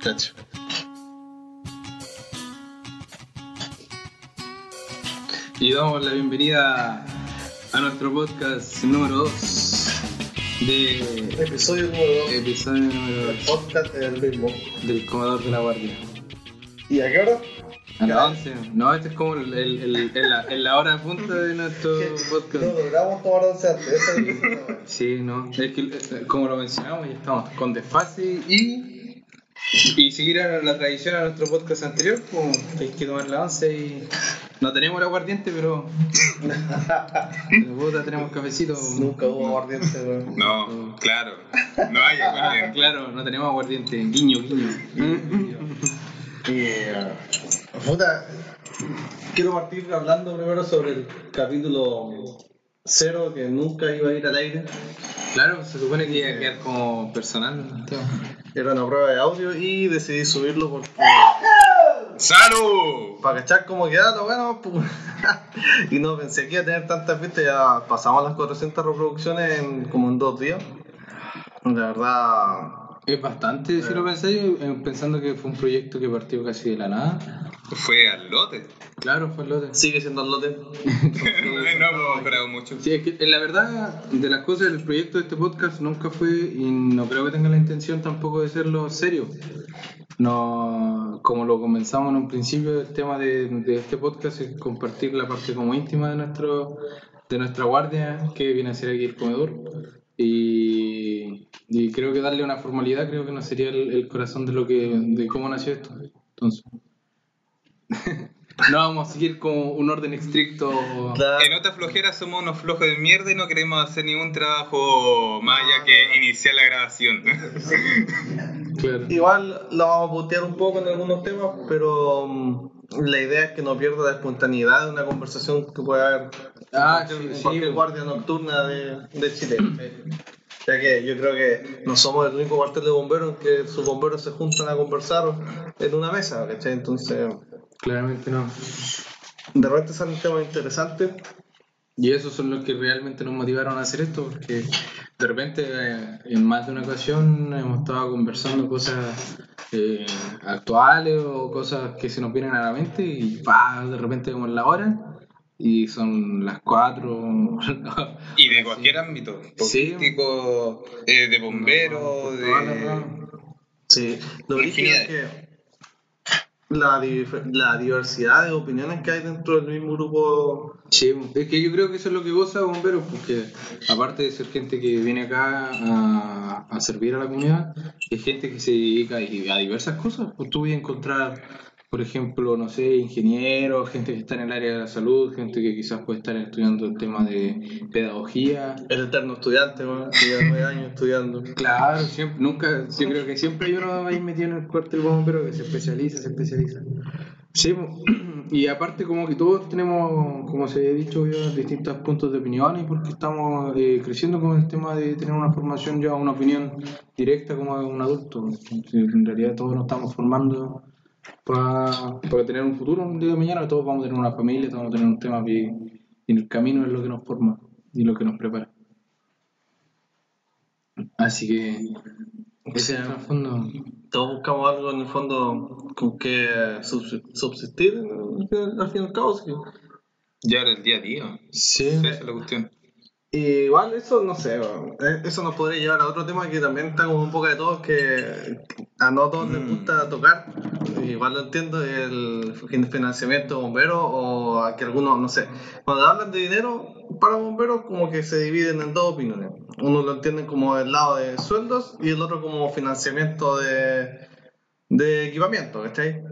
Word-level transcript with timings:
Cacho. 0.00 0.34
Y 5.60 5.72
damos 5.72 6.04
la 6.04 6.12
bienvenida 6.12 7.04
a 7.72 7.80
nuestro 7.80 8.12
podcast 8.12 8.84
número 8.84 9.16
2 9.24 10.00
de 10.66 10.98
Episodio 11.44 11.84
número 11.86 12.12
2 12.26 12.32
episodio 12.34 12.82
número 12.84 13.26
del 13.26 13.36
2 13.38 13.46
podcast 13.46 13.94
del 13.94 14.20
ritmo. 14.20 14.48
del 14.84 15.06
Comedor 15.06 15.42
de 15.42 15.50
la 15.50 15.60
Guardia. 15.60 15.96
¿Y 16.88 17.00
a 17.00 17.10
qué 17.10 17.18
hora? 17.20 17.38
A 18.00 18.06
las 18.06 18.18
11. 18.46 18.54
No, 18.74 18.94
este 18.94 19.08
es 19.08 19.14
como 19.14 19.34
el, 19.34 19.52
el, 19.52 19.82
el- 19.82 20.16
el- 20.16 20.30
la, 20.30 20.44
la 20.48 20.78
hora 20.78 21.02
punta 21.02 21.34
de 21.34 21.54
nuestro 21.54 21.90
No 22.00 22.06
podcast. 22.30 22.64
logramos 22.64 23.22
tomar 23.24 23.44
11 23.52 23.68
antes. 23.68 23.88
Es 23.88 24.76
Sí, 24.86 25.18
no. 25.20 25.50
Es 25.50 25.56
que, 25.72 25.80
eh, 25.80 26.24
como 26.28 26.46
lo 26.46 26.56
mencionamos, 26.56 27.08
ya 27.08 27.14
estamos 27.14 27.50
con 27.50 27.72
desfase 27.72 28.40
y. 28.48 28.97
Y 29.96 30.10
seguir 30.12 30.40
a 30.40 30.62
la 30.62 30.78
tradición 30.78 31.14
a 31.16 31.20
nuestro 31.20 31.46
podcast 31.46 31.82
anterior, 31.82 32.22
pues 32.32 32.58
hay 32.80 32.88
que 32.88 33.04
tomar 33.04 33.28
la 33.28 33.42
11 33.42 33.76
y. 33.76 34.08
No 34.60 34.72
tenemos 34.72 34.98
el 34.98 35.04
aguardiente, 35.06 35.52
pero. 35.52 35.86
pero 37.50 37.76
puta, 37.76 38.02
tenemos 38.04 38.32
cafecito. 38.32 38.78
Nunca 38.98 39.26
hubo 39.26 39.46
aguardiente, 39.48 40.02
weón. 40.02 40.36
No, 40.36 40.96
claro. 40.96 41.32
No 41.90 42.00
hay 42.02 42.20
aguardiente. 42.20 42.72
claro, 42.72 43.08
no 43.12 43.22
tenemos 43.24 43.46
aguardiente. 43.48 43.96
Guiño, 43.96 44.40
guiño. 44.40 45.58
Y. 46.48 46.50
eh, 46.50 47.12
Puta. 47.84 48.26
Quiero 49.34 49.52
partir 49.52 49.86
hablando 49.92 50.36
primero 50.36 50.64
sobre 50.64 50.92
el 50.92 51.06
capítulo 51.32 52.38
0 52.88 53.34
que 53.34 53.48
nunca 53.48 53.94
iba 53.94 54.10
a 54.10 54.14
ir 54.14 54.26
al 54.26 54.34
aire. 54.36 54.64
Claro, 55.34 55.64
se 55.64 55.78
supone 55.78 56.06
que 56.06 56.18
iba 56.18 56.28
a 56.28 56.38
quedar 56.38 56.58
como 56.60 57.12
personal. 57.12 57.84
Era 58.54 58.72
una 58.72 58.86
prueba 58.86 59.10
de 59.10 59.20
audio 59.20 59.54
y 59.54 59.88
decidí 59.88 60.24
subirlo 60.24 60.70
porque. 60.70 60.88
¡Salud! 62.16 63.20
Para 63.22 63.40
cachar 63.40 63.64
cómo 63.66 63.88
quedaba, 63.88 64.22
bueno, 64.22 64.60
pues, 64.60 64.84
y 65.92 66.00
no 66.00 66.18
pensé 66.18 66.48
que 66.48 66.54
iba 66.54 66.62
a 66.62 66.64
tener 66.64 66.86
tantas 66.88 67.20
vistas, 67.20 67.44
ya 67.44 67.86
pasamos 67.88 68.24
las 68.24 68.34
400 68.34 68.84
reproducciones 68.84 69.60
en, 69.60 69.84
como 69.84 70.08
en 70.08 70.18
dos 70.18 70.40
días. 70.40 70.60
La 71.64 71.92
verdad, 71.92 72.98
Es 73.06 73.22
bastante, 73.22 73.82
si 73.82 73.94
lo 73.94 74.04
pensáis, 74.04 74.36
eh, 74.36 74.80
pensando 74.82 75.20
que 75.20 75.34
fue 75.34 75.52
un 75.52 75.56
proyecto 75.56 76.00
que 76.00 76.08
partió 76.08 76.42
casi 76.44 76.70
de 76.70 76.76
la 76.78 76.88
nada. 76.88 77.18
Fue 77.70 78.08
al 78.08 78.30
lote. 78.30 78.66
Claro, 79.00 79.30
fue 79.30 79.44
el 79.44 79.50
lote. 79.50 79.68
sigue 79.72 80.00
siendo 80.00 80.22
el 80.22 80.30
lote. 80.30 80.56
no 80.84 81.86
hemos 81.86 82.16
mejorado 82.16 82.48
mucho. 82.48 82.76
Sí, 82.80 82.92
es 82.92 83.02
que 83.02 83.16
en 83.22 83.30
la 83.30 83.38
verdad, 83.38 84.04
de 84.10 84.30
las 84.30 84.44
cosas 84.44 84.72
del 84.72 84.82
proyecto 84.82 85.18
de 85.18 85.24
este 85.24 85.36
podcast 85.36 85.80
nunca 85.80 86.10
fue, 86.10 86.30
y 86.30 86.70
no 86.70 87.06
creo 87.08 87.24
que 87.24 87.30
tenga 87.30 87.48
la 87.48 87.56
intención 87.56 88.02
tampoco 88.02 88.40
de 88.40 88.48
serlo 88.48 88.88
serio. 88.90 89.28
No, 90.18 91.20
como 91.22 91.44
lo 91.44 91.60
comenzamos 91.60 92.10
en 92.10 92.16
un 92.16 92.28
principio, 92.28 92.80
el 92.80 92.92
tema 92.92 93.18
de, 93.18 93.48
de 93.48 93.76
este 93.76 93.96
podcast 93.96 94.40
es 94.40 94.58
compartir 94.58 95.14
la 95.14 95.28
parte 95.28 95.54
como 95.54 95.74
íntima 95.74 96.10
de 96.10 96.16
nuestro 96.16 96.78
de 97.28 97.38
nuestra 97.38 97.64
guardia, 97.64 98.30
que 98.34 98.52
viene 98.52 98.70
a 98.70 98.74
ser 98.74 98.94
aquí 98.94 99.04
el 99.04 99.14
comedor. 99.14 99.52
Y, 100.16 101.48
y 101.68 101.92
creo 101.92 102.12
que 102.12 102.20
darle 102.20 102.42
una 102.42 102.56
formalidad 102.56 103.08
creo 103.08 103.24
que 103.24 103.30
no 103.30 103.42
sería 103.42 103.68
el, 103.68 103.92
el 103.92 104.08
corazón 104.08 104.46
de 104.46 104.52
lo 104.52 104.66
que 104.66 104.92
de 104.92 105.26
cómo 105.28 105.48
nació 105.48 105.74
esto. 105.74 105.90
Entonces, 106.30 106.64
no 108.70 108.76
vamos 108.78 109.08
a 109.08 109.12
seguir 109.12 109.38
con 109.38 109.52
un 109.56 109.90
orden 109.90 110.12
estricto. 110.14 111.14
La- 111.16 111.38
En 111.44 111.52
otra 111.54 111.72
flojera 111.72 112.12
somos 112.12 112.42
unos 112.42 112.58
flojos 112.58 112.86
de 112.86 112.96
mierda 112.98 113.30
y 113.30 113.34
no 113.34 113.46
queremos 113.48 113.82
hacer 113.88 114.04
ningún 114.04 114.32
trabajo 114.32 115.40
más 115.42 115.60
allá 115.60 115.84
que 115.84 116.16
iniciar 116.16 116.54
la 116.54 116.64
grabación. 116.64 117.22
Claro. 118.78 119.06
Igual 119.08 119.66
la 119.72 119.86
vamos 119.86 120.08
a 120.10 120.12
putear 120.22 120.44
un 120.44 120.56
poco 120.56 120.78
en 120.78 120.86
algunos 120.86 121.24
temas, 121.24 121.48
pero 121.68 122.28
mm, 122.28 122.70
la 123.00 123.20
idea 123.20 123.44
es 123.46 123.50
que 123.52 123.62
no 123.62 123.76
pierda 123.76 124.04
la 124.04 124.10
espontaneidad 124.12 124.84
de 124.86 124.92
una 124.92 125.04
conversación 125.04 125.66
que 125.74 125.82
puede 125.82 126.00
haber 126.06 126.30
Ah, 126.72 127.00
en 127.02 127.08
sí, 127.08 127.26
en 127.28 127.34
sí, 127.34 127.42
cualquier 127.42 127.68
bo. 127.70 127.74
guardia 127.74 128.04
nocturna 128.04 128.62
de, 128.68 128.98
de 129.14 129.34
Chile. 129.34 129.56
Ya 130.64 130.78
que 130.78 131.04
yo 131.04 131.16
creo 131.16 131.34
que 131.34 131.82
no 131.86 131.96
somos 131.96 132.28
el 132.28 132.36
único 132.36 132.56
cuartel 132.56 132.84
de 132.84 132.90
bomberos 132.90 133.30
en 133.30 133.36
que 133.36 133.66
sus 133.66 133.84
bomberos 133.84 134.22
se 134.22 134.30
juntan 134.30 134.68
a 134.68 134.76
conversar 134.76 135.24
en 135.80 135.94
una 135.94 136.12
mesa, 136.12 136.46
¿cachai? 136.46 136.74
Entonces, 136.74 137.34
Claramente 137.78 138.30
no. 138.30 138.50
de 139.54 139.68
repente 139.68 139.92
salen 139.92 140.18
temas 140.20 140.44
interesantes. 140.44 141.10
Y 142.00 142.12
esos 142.12 142.32
son 142.32 142.50
los 142.50 142.64
que 142.64 142.74
realmente 142.74 143.24
nos 143.24 143.34
motivaron 143.34 143.76
a 143.76 143.80
hacer 143.80 144.02
esto, 144.02 144.28
porque 144.30 144.62
de 145.18 145.26
repente 145.26 145.64
eh, 145.66 146.18
en 146.26 146.44
más 146.44 146.66
de 146.66 146.72
una 146.72 146.82
ocasión 146.82 147.52
hemos 147.52 147.80
estado 147.80 148.12
conversando 148.12 148.68
cosas 148.68 149.36
eh, 149.72 150.06
actuales 150.42 151.20
o 151.26 151.50
cosas 151.50 151.96
que 152.00 152.08
se 152.08 152.20
nos 152.20 152.32
vienen 152.32 152.52
a 152.52 152.62
la 152.62 152.72
mente 152.72 153.02
y 153.04 153.42
pa, 153.42 153.84
de 153.84 153.98
repente 153.98 154.30
vemos 154.30 154.48
la 154.50 154.64
hora 154.64 155.18
y 155.58 155.88
son 155.88 156.44
las 156.44 156.60
cuatro. 156.62 157.58
y 158.36 158.48
de 158.48 158.62
cualquier 158.62 158.98
ámbito. 158.98 159.42
Sí. 159.56 159.92
Político, 159.96 160.84
eh, 161.04 161.26
de 161.28 161.38
bombero, 161.40 162.30
de... 162.30 163.02
Sí, 163.88 164.20
lo 164.46 164.56
original 164.56 164.92
es 164.92 165.08
que 165.08 165.47
la, 166.68 167.02
la 167.52 167.78
diversidad 167.78 168.44
de 168.46 168.52
opiniones 168.52 169.02
que 169.02 169.10
hay 169.10 169.22
dentro 169.22 169.60
del 169.60 169.80
mismo 169.80 169.94
grupo 169.94 170.78
Sí, 170.90 171.14
es 171.34 171.48
que 171.48 171.60
yo 171.60 171.70
creo 171.70 171.90
que 171.90 171.96
eso 171.96 172.08
es 172.08 172.14
lo 172.14 172.24
que 172.24 172.30
goza 172.30 172.62
Bomberos, 172.62 173.04
porque 173.10 173.44
aparte 173.88 174.22
de 174.22 174.30
ser 174.30 174.46
gente 174.46 174.80
que 174.80 174.98
viene 174.98 175.22
acá 175.22 175.70
a, 175.70 176.66
a 176.70 176.80
servir 176.80 177.14
a 177.14 177.18
la 177.18 177.26
comunidad, 177.26 177.74
es 178.08 178.24
gente 178.24 178.50
que 178.50 178.58
se 178.58 178.70
dedica 178.70 179.16
a 179.16 179.58
diversas 179.58 180.00
cosas. 180.00 180.28
Pues 180.36 180.48
tú 180.48 180.60
voy 180.60 180.72
a 180.72 180.76
encontrar, 180.76 181.42
por 181.90 182.00
ejemplo, 182.02 182.56
no 182.56 182.68
sé, 182.68 182.96
ingenieros, 182.96 183.88
gente 183.88 184.12
que 184.12 184.18
está 184.18 184.34
en 184.34 184.42
el 184.42 184.52
área 184.52 184.72
de 184.74 184.78
la 184.80 184.86
salud, 184.86 185.34
gente 185.34 185.62
que 185.62 185.74
quizás 185.74 186.02
puede 186.02 186.18
estar 186.18 186.36
estudiando 186.36 186.84
el 186.84 186.98
tema 186.98 187.24
de 187.24 187.80
pedagogía. 187.90 188.76
El 188.90 189.04
eterno 189.04 189.34
estudiante, 189.34 189.84
que 189.84 190.26
lleva 190.26 190.42
nueve 190.48 190.64
años 190.64 190.88
estudiando. 190.88 191.42
Claro, 191.54 192.00
siempre, 192.00 192.42
nunca, 192.42 192.86
yo 192.88 193.08
creo 193.08 193.24
que 193.24 193.36
siempre 193.36 193.68
hay 193.68 193.74
uno 193.74 194.06
ahí 194.06 194.20
metido 194.20 194.48
en 194.50 194.56
el 194.58 194.66
cuartel 194.66 195.00
bombero 195.00 195.44
que 195.46 195.52
se 195.54 195.62
especializa, 195.62 196.18
se 196.18 196.28
especializa. 196.28 196.80
Sí, 197.54 197.72
mo- 197.72 197.98
y 198.50 198.66
aparte 198.66 199.04
como 199.04 199.26
que 199.26 199.34
todos 199.34 199.68
tenemos, 199.70 200.50
como 200.50 200.68
se 200.68 200.88
ha 200.90 200.92
dicho 200.92 201.26
ya, 201.26 201.50
distintos 201.56 201.96
puntos 201.98 202.30
de 202.32 202.38
opinión 202.38 202.78
y 202.78 202.84
porque 202.84 203.08
estamos 203.08 203.72
eh, 203.76 204.00
creciendo 204.04 204.38
con 204.40 204.58
el 204.58 204.68
tema 204.68 204.94
de 204.94 205.14
tener 205.14 205.32
una 205.34 205.52
formación 205.52 206.02
ya, 206.02 206.14
una 206.14 206.32
opinión 206.32 206.72
directa 207.16 207.56
como 207.56 207.74
un 207.80 208.00
adulto. 208.02 208.46
En 208.92 209.24
realidad 209.24 209.54
todos 209.56 209.74
nos 209.74 209.84
estamos 209.86 210.14
formando 210.14 210.82
para, 211.44 212.20
para 212.30 212.44
tener 212.46 212.62
un 212.62 212.76
futuro, 212.76 213.02
un 213.02 213.18
día 213.18 213.30
de 213.30 213.36
mañana 213.36 213.66
todos 213.68 213.84
vamos 213.84 214.04
a 214.04 214.08
tener 214.08 214.18
una 214.18 214.32
familia, 214.32 214.68
todos 214.68 214.82
vamos 214.84 214.94
a 214.94 214.96
tener 214.96 215.06
un 215.12 215.18
tema 215.18 215.42
y 215.48 215.64
en 216.26 216.38
el 216.38 216.48
camino 216.48 216.84
es 216.84 216.92
lo 216.92 217.02
que 217.02 217.08
nos 217.08 217.24
forma 217.24 217.58
y 217.92 218.04
lo 218.04 218.14
que 218.14 218.24
nos 218.24 218.36
prepara. 218.38 218.70
Así 221.16 221.46
que 221.48 221.78
ese 222.74 222.94
es 222.94 223.00
el 223.00 223.16
fondo. 223.26 223.66
Todos 224.10 224.34
buscamos 224.36 224.68
algo 224.70 224.90
en 224.90 225.00
el 225.00 225.06
fondo 225.06 225.76
con 225.94 226.18
que 226.18 226.48
subs- 226.82 227.22
subsistir, 227.34 227.94
al 228.78 228.90
fin 228.90 229.02
y 229.02 229.06
al 229.06 229.12
cabo. 229.12 229.34
sí. 229.34 229.52
Y 230.42 230.56
ahora 230.56 230.72
el 230.72 230.82
día 230.82 230.98
a 230.98 231.00
día. 231.00 231.40
Sí. 231.50 231.88
Esa 231.88 232.10
es 232.10 232.24
la 232.24 232.32
cuestión. 232.32 232.70
Y 233.30 233.38
igual 233.66 233.92
eso, 233.92 234.22
no 234.24 234.34
sé, 234.34 234.56
eh, 234.56 235.22
eso 235.24 235.42
nos 235.42 235.54
podría 235.54 235.78
llevar 235.80 236.00
a 236.00 236.06
otro 236.08 236.24
tema 236.24 236.48
que 236.48 236.60
también 236.60 236.86
está 236.88 237.04
como 237.04 237.22
un 237.22 237.30
poco 237.30 237.46
de 237.46 237.56
todo, 237.56 237.82
que 237.82 238.64
a 238.98 239.10
no 239.10 239.28
todos 239.28 239.50
les 239.50 239.68
gusta 239.68 240.08
tocar, 240.08 240.46
igual 241.10 241.34
lo 241.34 241.40
entiendo, 241.44 241.82
el 241.82 242.54
financiamiento 242.90 243.56
de 243.56 243.62
bomberos 243.62 244.00
o 244.00 244.62
a 244.62 244.76
que 244.76 244.84
algunos, 244.84 245.18
no 245.18 245.28
sé, 245.28 245.48
cuando 245.84 246.06
hablan 246.06 246.30
de 246.30 246.38
dinero 246.38 246.94
para 247.20 247.36
bomberos 247.36 247.82
como 247.82 248.10
que 248.10 248.22
se 248.22 248.38
dividen 248.40 248.80
en 248.80 248.94
dos 248.94 249.14
opiniones. 249.14 249.50
Uno 249.80 250.02
lo 250.02 250.14
entienden 250.14 250.46
como 250.46 250.76
el 250.78 250.92
lado 250.92 251.16
de 251.16 251.38
sueldos 251.38 251.96
y 252.00 252.10
el 252.10 252.20
otro 252.22 252.40
como 252.42 252.70
financiamiento 252.70 253.58
de, 253.58 254.28
de 254.88 255.28
equipamiento, 255.28 255.82
¿cachai? 255.82 256.22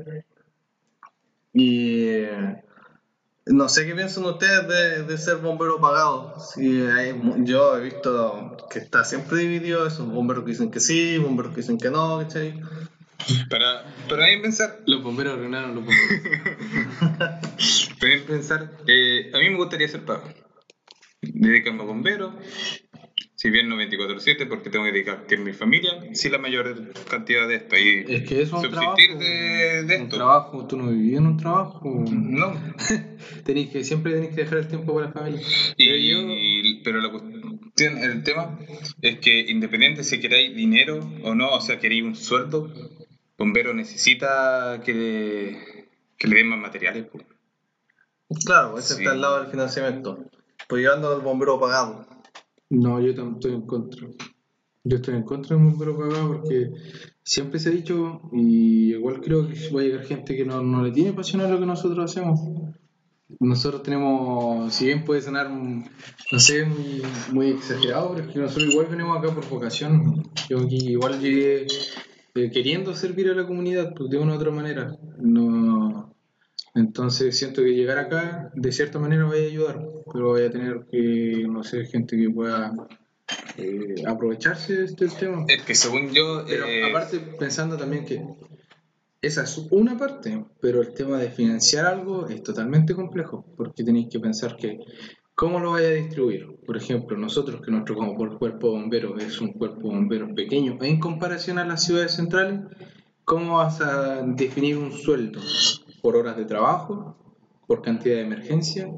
Y... 1.52 2.22
no 3.46 3.68
sé 3.68 3.86
qué 3.86 3.94
piensan 3.94 4.24
ustedes 4.24 5.06
de, 5.06 5.18
ser 5.18 5.36
bombero 5.36 5.80
pagado. 5.80 6.38
Sí, 6.40 6.82
hay 6.82 7.18
yo 7.44 7.76
he 7.76 7.80
visto 7.80 8.56
que 8.68 8.80
está 8.80 9.04
siempre 9.04 9.38
dividido 9.38 9.86
eso. 9.86 10.04
Bomberos 10.04 10.44
que 10.44 10.50
dicen 10.50 10.70
que 10.70 10.80
sí, 10.80 11.18
bomberos 11.18 11.52
que 11.54 11.60
dicen 11.62 11.78
que 11.78 11.90
no, 11.90 12.18
¿cachai? 12.18 12.60
Para, 13.50 13.84
para 14.08 14.26
mí 14.26 14.42
pensar, 14.42 14.80
Los 14.86 15.02
bomberos 15.02 15.34
arruinaron 15.34 15.74
los 15.74 15.84
bomberos. 15.84 16.56
para 18.00 18.18
pensar, 18.26 18.70
eh, 18.86 19.30
a 19.34 19.38
mí 19.38 19.50
me 19.50 19.56
gustaría 19.56 19.88
ser 19.88 20.04
pago. 20.04 20.22
Dedicarme 21.22 21.82
a 21.82 21.86
bomberos, 21.86 22.34
si 23.34 23.50
bien 23.50 23.68
no 23.68 23.76
24-7 23.76 24.48
porque 24.48 24.70
tengo 24.70 24.84
que 24.84 24.92
dedicar 24.92 25.26
que 25.26 25.34
es 25.36 25.40
mi 25.40 25.52
familia, 25.52 25.92
sí 26.12 26.28
la 26.28 26.38
mayor 26.38 26.92
cantidad 27.10 27.48
de 27.48 27.56
esto. 27.56 27.76
Y 27.76 28.04
Es 28.06 28.28
que 28.28 28.42
es 28.42 28.52
un 28.52 28.62
trabajo. 28.62 28.96
subsistir 28.96 29.18
de, 29.18 29.82
de 29.84 29.96
Un 29.96 30.02
esto. 30.04 30.16
trabajo, 30.16 30.66
tú 30.66 30.76
no 30.76 30.90
vivías 30.90 31.18
en 31.20 31.26
un 31.26 31.36
trabajo. 31.36 32.04
No. 32.08 32.52
Tenés 33.44 33.70
que, 33.70 33.82
siempre 33.82 34.12
tenés 34.12 34.30
que 34.34 34.42
dejar 34.42 34.58
el 34.58 34.68
tiempo 34.68 34.94
para 34.94 35.06
la 35.08 35.12
familia. 35.12 35.40
Pero 35.76 35.96
yo- 35.96 36.28
Y, 36.30 36.82
pero 36.84 37.00
la 37.00 37.10
cuestión, 37.10 37.98
el 37.98 38.22
tema 38.22 38.58
es 39.02 39.18
que 39.18 39.40
independiente 39.50 40.04
si 40.04 40.20
queréis 40.20 40.54
dinero 40.54 41.00
o 41.24 41.34
no, 41.34 41.50
o 41.50 41.60
sea, 41.60 41.78
queréis 41.80 42.04
un 42.04 42.14
sueldo, 42.14 42.72
bombero 43.38 43.74
necesita 43.74 44.80
que 44.84 44.94
le, 44.94 45.88
que 46.18 46.28
le 46.28 46.36
den 46.36 46.48
más 46.48 46.58
materiales. 46.58 47.06
pues. 47.10 47.24
Claro, 48.44 48.78
ese 48.78 48.94
Sí. 48.94 49.00
está 49.02 49.12
al 49.12 49.20
lado 49.20 49.40
del 49.42 49.50
financiamiento. 49.50 50.18
Pues 50.68 50.82
llevando 50.82 51.12
al 51.14 51.20
bombero 51.20 51.60
pagado. 51.60 52.06
No, 52.70 53.00
yo 53.00 53.14
también 53.14 53.36
estoy 53.36 53.52
en 53.54 53.66
contra. 53.66 54.08
Yo 54.84 54.96
estoy 54.96 55.14
en 55.14 55.22
contra 55.22 55.56
del 55.56 55.64
bombero 55.64 55.96
pagado 55.96 56.28
porque 56.38 56.70
siempre 57.22 57.58
se 57.60 57.68
ha 57.68 57.72
dicho, 57.72 58.22
y 58.32 58.94
igual 58.94 59.20
creo 59.20 59.46
que 59.48 59.54
va 59.70 59.80
a 59.80 59.84
llegar 59.84 60.04
gente 60.04 60.36
que 60.36 60.44
no, 60.44 60.62
no 60.62 60.82
le 60.82 60.90
tiene 60.92 61.12
pasión 61.12 61.40
a 61.42 61.48
lo 61.48 61.58
que 61.60 61.66
nosotros 61.66 62.10
hacemos. 62.10 62.40
Nosotros 63.40 63.82
tenemos, 63.82 64.72
si 64.72 64.86
bien 64.86 65.04
puede 65.04 65.20
sonar, 65.22 65.50
no 65.50 66.38
sé, 66.38 66.64
muy, 66.64 67.02
muy 67.32 67.48
exagerado, 67.50 68.14
pero 68.14 68.26
es 68.28 68.32
que 68.32 68.38
nosotros 68.40 68.72
igual 68.72 68.86
venimos 68.86 69.18
acá 69.18 69.34
por 69.34 69.48
vocación. 69.48 70.22
Yo 70.48 70.58
aquí 70.60 70.90
igual 70.92 71.20
llegué 71.20 71.66
queriendo 72.52 72.94
servir 72.94 73.30
a 73.30 73.34
la 73.34 73.46
comunidad, 73.46 73.94
pues 73.94 74.10
de 74.10 74.18
una 74.18 74.32
u 74.32 74.36
otra 74.36 74.50
manera. 74.50 74.96
No, 75.18 76.14
entonces 76.74 77.38
siento 77.38 77.62
que 77.62 77.74
llegar 77.74 77.98
acá 77.98 78.50
de 78.54 78.72
cierta 78.72 78.98
manera 78.98 79.24
vaya 79.24 79.44
a 79.44 79.46
ayudar, 79.46 79.80
pero 80.12 80.28
voy 80.28 80.42
a 80.42 80.50
tener 80.50 80.86
que, 80.90 81.46
no 81.48 81.64
sé, 81.64 81.86
gente 81.86 82.16
que 82.16 82.28
pueda 82.28 82.72
eh, 83.56 84.02
aprovecharse 84.06 84.76
de 84.76 84.84
este 84.84 85.08
tema. 85.08 85.44
Es 85.48 85.62
que 85.62 85.74
según 85.74 86.12
yo, 86.12 86.44
Pero 86.46 86.66
eh, 86.66 86.90
aparte 86.90 87.18
pensando 87.38 87.76
también 87.76 88.04
que 88.04 88.22
esa 89.22 89.42
es 89.42 89.58
una 89.70 89.96
parte, 89.96 90.44
pero 90.60 90.82
el 90.82 90.92
tema 90.92 91.18
de 91.18 91.30
financiar 91.30 91.86
algo 91.86 92.28
es 92.28 92.42
totalmente 92.42 92.94
complejo, 92.94 93.44
porque 93.56 93.82
tenéis 93.82 94.08
que 94.10 94.20
pensar 94.20 94.56
que 94.56 94.78
cómo 95.36 95.60
lo 95.60 95.72
vaya 95.72 95.88
a 95.88 95.92
distribuir. 95.92 96.56
Por 96.66 96.76
ejemplo, 96.76 97.16
nosotros 97.16 97.60
que 97.60 97.70
nuestro 97.70 97.94
cuerpo 97.94 98.70
bombero 98.70 99.16
es 99.18 99.40
un 99.40 99.52
cuerpo 99.52 99.82
bombero 99.90 100.34
pequeño 100.34 100.78
en 100.80 100.98
comparación 100.98 101.58
a 101.58 101.64
las 101.64 101.84
ciudades 101.84 102.12
centrales, 102.12 102.60
¿cómo 103.24 103.58
vas 103.58 103.80
a 103.80 104.22
definir 104.22 104.78
un 104.78 104.90
sueldo? 104.90 105.40
¿Por 106.02 106.16
horas 106.16 106.36
de 106.36 106.46
trabajo? 106.46 107.16
¿Por 107.68 107.82
cantidad 107.82 108.16
de 108.16 108.22
emergencia? 108.22 108.90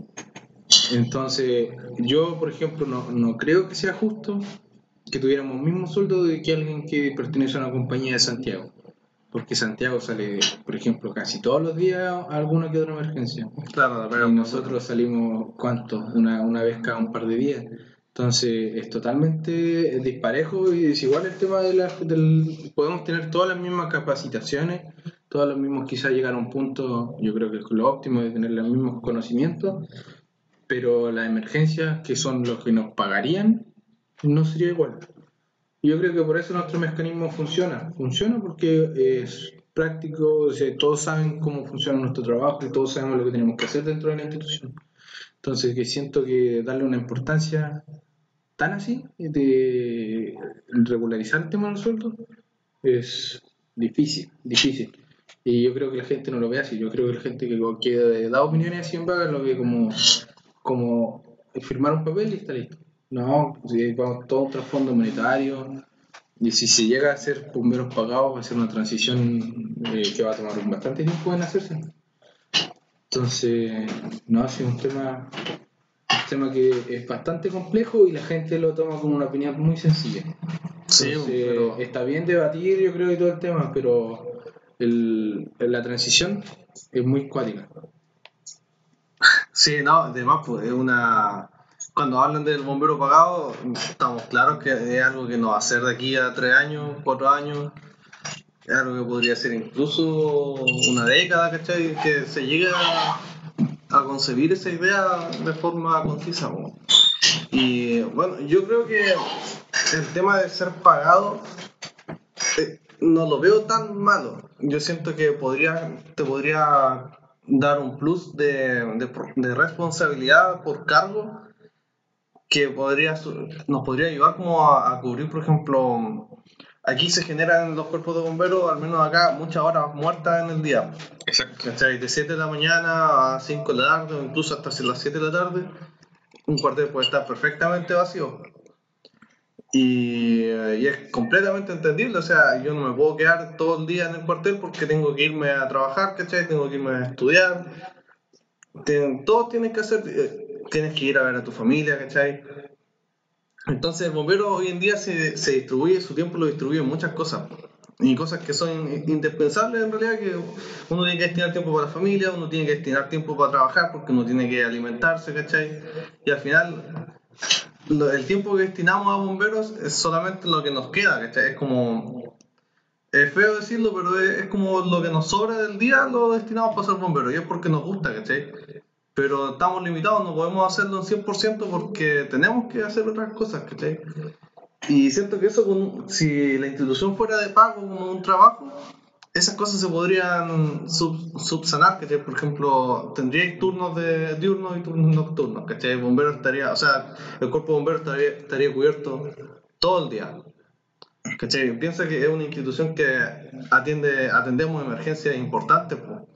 Entonces, 0.92 1.70
yo, 1.98 2.38
por 2.38 2.50
ejemplo, 2.50 2.86
no, 2.86 3.10
no 3.10 3.36
creo 3.36 3.68
que 3.68 3.74
sea 3.74 3.92
justo 3.92 4.38
que 5.10 5.18
tuviéramos 5.18 5.56
el 5.56 5.62
mismo 5.62 5.86
sueldo 5.86 6.22
de 6.22 6.40
que 6.40 6.52
alguien 6.52 6.86
que 6.86 7.12
pertenece 7.16 7.56
a 7.56 7.60
una 7.60 7.72
compañía 7.72 8.12
de 8.12 8.18
Santiago. 8.18 8.72
Porque 9.30 9.54
Santiago 9.54 10.00
sale, 10.00 10.40
por 10.64 10.74
ejemplo, 10.74 11.12
casi 11.12 11.42
todos 11.42 11.60
los 11.60 11.76
días 11.76 12.02
a 12.02 12.36
alguna 12.36 12.70
que 12.70 12.78
otra 12.78 12.94
emergencia. 12.94 13.48
Claro, 13.72 14.08
Y 14.26 14.32
nosotros 14.32 14.84
salimos, 14.84 15.54
¿cuánto? 15.56 15.98
Una, 16.14 16.40
una 16.42 16.62
vez 16.62 16.78
cada 16.82 16.98
un 16.98 17.12
par 17.12 17.26
de 17.26 17.36
días. 17.36 17.64
Entonces 18.18 18.72
es 18.74 18.90
totalmente 18.90 20.00
disparejo 20.00 20.72
y 20.74 20.82
desigual 20.82 21.26
el 21.26 21.36
tema 21.36 21.60
de 21.60 21.74
la, 21.74 21.86
del... 22.00 22.72
Podemos 22.74 23.04
tener 23.04 23.30
todas 23.30 23.50
las 23.50 23.60
mismas 23.60 23.92
capacitaciones, 23.92 24.82
todos 25.28 25.48
los 25.48 25.56
mismos 25.56 25.88
quizás 25.88 26.10
llegar 26.10 26.34
a 26.34 26.38
un 26.38 26.50
punto, 26.50 27.16
yo 27.20 27.32
creo 27.32 27.50
que 27.50 27.58
es 27.58 27.64
lo 27.70 27.88
óptimo 27.88 28.22
de 28.22 28.30
tener 28.30 28.50
los 28.50 28.66
mismos 28.68 29.02
conocimientos, 29.02 29.86
pero 30.66 31.12
las 31.12 31.28
emergencias, 31.28 32.00
que 32.00 32.16
son 32.16 32.42
los 32.42 32.64
que 32.64 32.72
nos 32.72 32.92
pagarían, 32.94 33.66
no 34.24 34.44
sería 34.44 34.68
igual. 34.68 34.98
Yo 35.82 35.98
creo 35.98 36.12
que 36.12 36.22
por 36.22 36.38
eso 36.38 36.54
nuestro 36.54 36.80
mecanismo 36.80 37.30
funciona. 37.30 37.92
Funciona 37.96 38.40
porque 38.40 38.90
es 39.22 39.52
práctico, 39.72 40.40
o 40.40 40.52
sea, 40.52 40.76
todos 40.76 41.02
saben 41.02 41.38
cómo 41.38 41.64
funciona 41.64 42.00
nuestro 42.00 42.24
trabajo 42.24 42.66
y 42.66 42.72
todos 42.72 42.94
sabemos 42.94 43.18
lo 43.18 43.24
que 43.24 43.30
tenemos 43.30 43.56
que 43.56 43.66
hacer 43.66 43.84
dentro 43.84 44.10
de 44.10 44.16
la 44.16 44.22
institución. 44.24 44.74
Entonces, 45.36 45.74
que 45.74 45.84
siento 45.84 46.24
que 46.24 46.62
darle 46.64 46.82
una 46.82 46.96
importancia 46.96 47.84
tan 48.56 48.72
así 48.72 49.04
de 49.18 50.36
regularizar 50.66 51.42
el 51.42 51.48
tema 51.48 51.68
del 51.68 51.76
sueldo 51.76 52.12
es 52.82 53.40
difícil, 53.76 54.30
difícil. 54.42 54.92
Y 55.44 55.62
yo 55.62 55.72
creo 55.72 55.92
que 55.92 55.98
la 55.98 56.04
gente 56.04 56.32
no 56.32 56.40
lo 56.40 56.48
ve 56.48 56.58
así. 56.58 56.76
Yo 56.76 56.90
creo 56.90 57.06
que 57.06 57.14
la 57.14 57.20
gente 57.20 57.48
que, 57.48 57.58
que 57.80 58.28
da 58.28 58.42
opiniones 58.42 58.80
así 58.80 58.96
en 58.96 59.06
vaga 59.06 59.30
lo 59.30 59.42
ve 59.42 59.56
como, 59.56 59.90
como 60.62 61.22
firmar 61.62 61.94
un 61.94 62.04
papel 62.04 62.34
y 62.34 62.36
está 62.36 62.52
listo. 62.52 62.76
No, 63.10 63.56
si 63.66 63.92
vamos 63.94 64.26
todo 64.26 64.42
un 64.42 64.50
trasfondo 64.50 64.94
monetario. 64.94 65.84
Y 66.40 66.52
si 66.52 66.68
se 66.68 66.86
llega 66.86 67.10
a 67.10 67.14
hacer 67.14 67.50
bomberos 67.52 67.92
pagados, 67.92 68.36
va 68.36 68.40
a 68.40 68.42
ser 68.44 68.56
una 68.56 68.68
transición 68.68 69.74
eh, 69.86 70.02
que 70.14 70.22
va 70.22 70.32
a 70.32 70.36
tomar 70.36 70.52
bastante 70.68 71.02
tiempo 71.02 71.34
en 71.34 71.42
hacerse. 71.42 71.80
Entonces, 73.10 73.90
no, 74.26 74.46
sido 74.48 74.68
un 74.68 74.76
tema, 74.76 75.28
un 75.32 76.28
tema 76.28 76.52
que 76.52 76.70
es 76.90 77.08
bastante 77.08 77.48
complejo 77.48 78.06
y 78.06 78.12
la 78.12 78.22
gente 78.22 78.58
lo 78.58 78.74
toma 78.74 79.00
como 79.00 79.16
una 79.16 79.26
opinión 79.26 79.58
muy 79.60 79.76
sencilla. 79.76 80.22
Sí, 80.86 81.08
Entonces, 81.12 81.44
pero- 81.48 81.76
está 81.78 82.04
bien 82.04 82.24
debatir, 82.26 82.78
yo 82.80 82.92
creo, 82.92 83.10
y 83.10 83.16
todo 83.16 83.32
el 83.32 83.38
tema, 83.40 83.72
pero 83.72 84.42
el, 84.78 85.50
la 85.58 85.82
transición 85.82 86.44
es 86.92 87.04
muy 87.04 87.28
cuática. 87.28 87.68
Sí, 89.52 89.78
no, 89.82 90.02
además, 90.02 90.44
pues 90.46 90.66
es 90.66 90.72
una. 90.72 91.50
Cuando 91.98 92.20
hablan 92.20 92.44
del 92.44 92.62
bombero 92.62 92.96
pagado, 92.96 93.56
estamos 93.74 94.22
claros 94.30 94.62
que 94.62 94.70
es 94.70 95.02
algo 95.02 95.26
que 95.26 95.36
no 95.36 95.48
va 95.48 95.58
a 95.58 95.60
ser 95.60 95.82
de 95.82 95.92
aquí 95.92 96.14
a 96.14 96.32
tres 96.32 96.54
años, 96.54 96.94
cuatro 97.02 97.28
años. 97.28 97.72
Es 98.64 98.76
algo 98.76 98.94
que 98.94 99.02
podría 99.02 99.34
ser 99.34 99.52
incluso 99.54 100.54
una 100.90 101.04
década, 101.04 101.50
¿cachai? 101.50 102.00
Que 102.00 102.24
se 102.24 102.46
llegue 102.46 102.68
a, 102.72 104.04
concebir 104.04 104.52
esa 104.52 104.70
idea 104.70 105.28
de 105.44 105.52
forma 105.54 106.00
concisa. 106.04 106.52
Y 107.50 108.02
bueno, 108.02 108.38
yo 108.42 108.64
creo 108.64 108.86
que 108.86 109.14
el 109.94 110.06
tema 110.14 110.38
de 110.38 110.48
ser 110.50 110.68
pagado 110.74 111.40
eh, 112.58 112.78
no 113.00 113.28
lo 113.28 113.40
veo 113.40 113.62
tan 113.62 113.98
malo. 113.98 114.48
Yo 114.60 114.78
siento 114.78 115.16
que 115.16 115.32
podría, 115.32 115.96
te 116.14 116.22
podría 116.22 117.10
dar 117.48 117.80
un 117.80 117.98
plus 117.98 118.36
de, 118.36 118.84
de 119.34 119.54
responsabilidad 119.56 120.62
por 120.62 120.86
cargo 120.86 121.47
que 122.48 122.68
podría, 122.68 123.14
nos 123.66 123.84
podría 123.84 124.08
ayudar 124.08 124.36
como 124.36 124.62
a, 124.64 124.92
a 124.92 125.00
cubrir, 125.00 125.28
por 125.30 125.42
ejemplo, 125.42 126.28
aquí 126.82 127.10
se 127.10 127.22
generan 127.22 127.68
en 127.70 127.76
los 127.76 127.86
cuerpos 127.86 128.16
de 128.16 128.22
bomberos, 128.22 128.70
al 128.72 128.78
menos 128.78 129.06
acá, 129.06 129.36
muchas 129.38 129.62
horas 129.62 129.94
muertas 129.94 130.44
en 130.44 130.50
el 130.50 130.62
día. 130.62 130.90
exacto. 131.26 131.64
¿Cachai? 131.64 131.98
De 131.98 132.08
7 132.08 132.32
de 132.32 132.38
la 132.38 132.46
mañana 132.46 133.34
a 133.36 133.40
5 133.40 133.72
de 133.72 133.82
la 133.82 133.88
tarde, 133.88 134.14
o 134.14 134.22
incluso 134.22 134.54
hasta 134.54 134.70
las 134.82 134.98
7 134.98 135.18
de 135.18 135.24
la 135.30 135.32
tarde, 135.32 135.68
un 136.46 136.56
cuartel 136.56 136.88
puede 136.88 137.06
estar 137.06 137.26
perfectamente 137.26 137.92
vacío. 137.92 138.40
Y, 139.70 140.44
y 140.46 140.86
es 140.86 141.10
completamente 141.10 141.72
entendible, 141.72 142.16
o 142.18 142.22
sea, 142.22 142.62
yo 142.62 142.72
no 142.72 142.88
me 142.88 142.96
puedo 142.96 143.18
quedar 143.18 143.58
todo 143.58 143.78
el 143.78 143.86
día 143.86 144.08
en 144.08 144.14
el 144.14 144.22
cuartel 144.24 144.56
porque 144.58 144.86
tengo 144.86 145.14
que 145.14 145.24
irme 145.24 145.50
a 145.50 145.68
trabajar, 145.68 146.14
¿cachai? 146.16 146.48
Tengo 146.48 146.70
que 146.70 146.76
irme 146.76 146.92
a 146.92 147.04
estudiar. 147.10 147.66
Ten- 148.86 149.26
todos 149.26 149.50
tienen 149.50 149.74
que 149.74 149.80
hacer, 149.80 150.04
eh, 150.06 150.47
tienes 150.70 150.94
que 150.98 151.06
ir 151.06 151.18
a 151.18 151.22
ver 151.22 151.36
a 151.36 151.44
tu 151.44 151.52
familia, 151.52 151.98
¿cachai? 151.98 152.42
Entonces 153.66 154.06
el 154.06 154.12
bombero 154.12 154.54
hoy 154.54 154.68
en 154.68 154.80
día 154.80 154.96
se, 154.96 155.36
se 155.36 155.52
distribuye, 155.52 156.00
su 156.00 156.14
tiempo 156.14 156.38
lo 156.38 156.46
distribuye 156.46 156.80
en 156.80 156.86
muchas 156.86 157.12
cosas. 157.12 157.42
Y 158.00 158.14
cosas 158.14 158.40
que 158.40 158.54
son 158.54 158.92
indispensables 159.08 159.82
en 159.82 159.90
realidad, 159.90 160.20
que 160.20 160.36
uno 160.88 161.02
tiene 161.02 161.18
que 161.18 161.24
destinar 161.24 161.52
tiempo 161.52 161.74
para 161.74 161.86
la 161.86 161.92
familia, 161.92 162.30
uno 162.30 162.48
tiene 162.48 162.64
que 162.64 162.76
destinar 162.76 163.08
tiempo 163.08 163.36
para 163.36 163.50
trabajar, 163.50 163.90
porque 163.92 164.12
uno 164.12 164.24
tiene 164.24 164.48
que 164.48 164.64
alimentarse, 164.64 165.34
¿cachai? 165.34 165.82
Y 166.24 166.30
al 166.30 166.38
final, 166.38 167.16
el 167.90 168.24
tiempo 168.26 168.56
que 168.56 168.62
destinamos 168.62 169.12
a 169.12 169.16
bomberos 169.16 169.72
es 169.82 169.94
solamente 169.94 170.46
lo 170.46 170.62
que 170.62 170.70
nos 170.70 170.90
queda, 170.90 171.20
¿cachai? 171.20 171.50
Es 171.50 171.56
como... 171.56 172.36
Es 173.10 173.32
feo 173.32 173.56
decirlo, 173.56 173.92
pero 173.94 174.20
es, 174.20 174.42
es 174.42 174.46
como 174.46 174.80
lo 174.80 175.02
que 175.02 175.08
nos 175.08 175.28
sobra 175.28 175.56
del 175.56 175.78
día 175.78 176.06
lo 176.06 176.32
destinamos 176.32 176.76
para 176.76 176.86
ser 176.86 176.96
bomberos, 176.96 177.32
y 177.32 177.36
es 177.36 177.42
porque 177.42 177.68
nos 177.68 177.82
gusta, 177.82 178.14
¿cachai? 178.14 178.52
Pero 179.18 179.50
estamos 179.54 179.82
limitados, 179.82 180.22
no 180.22 180.32
podemos 180.32 180.64
hacerlo 180.72 180.98
en 180.98 181.02
100% 181.24 181.66
porque 181.68 182.28
tenemos 182.30 182.72
que 182.72 182.84
hacer 182.84 183.08
otras 183.08 183.32
cosas, 183.32 183.62
¿cachai? 183.68 183.98
Y 184.88 185.10
siento 185.10 185.40
que 185.40 185.46
eso, 185.46 185.66
con- 185.66 186.08
si 186.08 186.56
la 186.56 186.68
institución 186.68 187.16
fuera 187.16 187.36
de 187.38 187.48
pago 187.48 187.80
como 187.80 188.12
un 188.12 188.22
trabajo, 188.22 188.70
esas 189.34 189.56
cosas 189.56 189.80
se 189.80 189.88
podrían 189.88 190.88
sub- 190.88 191.36
subsanar, 191.36 191.98
¿cachai? 191.98 192.24
Por 192.24 192.34
ejemplo, 192.34 193.12
tendríais 193.16 193.58
turnos 193.58 193.96
de 193.96 194.36
diurnos 194.36 194.76
y 194.78 194.82
turnos 194.82 195.12
nocturnos, 195.16 195.64
¿cachai? 195.66 195.90
El 195.90 195.98
bombero 196.02 196.30
estaría, 196.30 196.72
o 196.72 196.76
sea, 196.76 197.12
el 197.40 197.50
cuerpo 197.50 197.72
de 197.72 197.78
bomberos 197.78 198.00
estaría, 198.02 198.28
estaría 198.28 198.72
cubierto 198.72 199.24
todo 199.80 200.04
el 200.04 200.10
día. 200.10 200.38
¿Cachai? 201.40 201.76
Piensa 201.76 202.06
que 202.06 202.22
es 202.22 202.28
una 202.28 202.44
institución 202.44 202.94
que 202.94 203.04
atiende, 203.72 204.30
atendemos 204.30 204.84
emergencias 204.84 205.34
importantes, 205.36 205.98
po. 205.98 206.27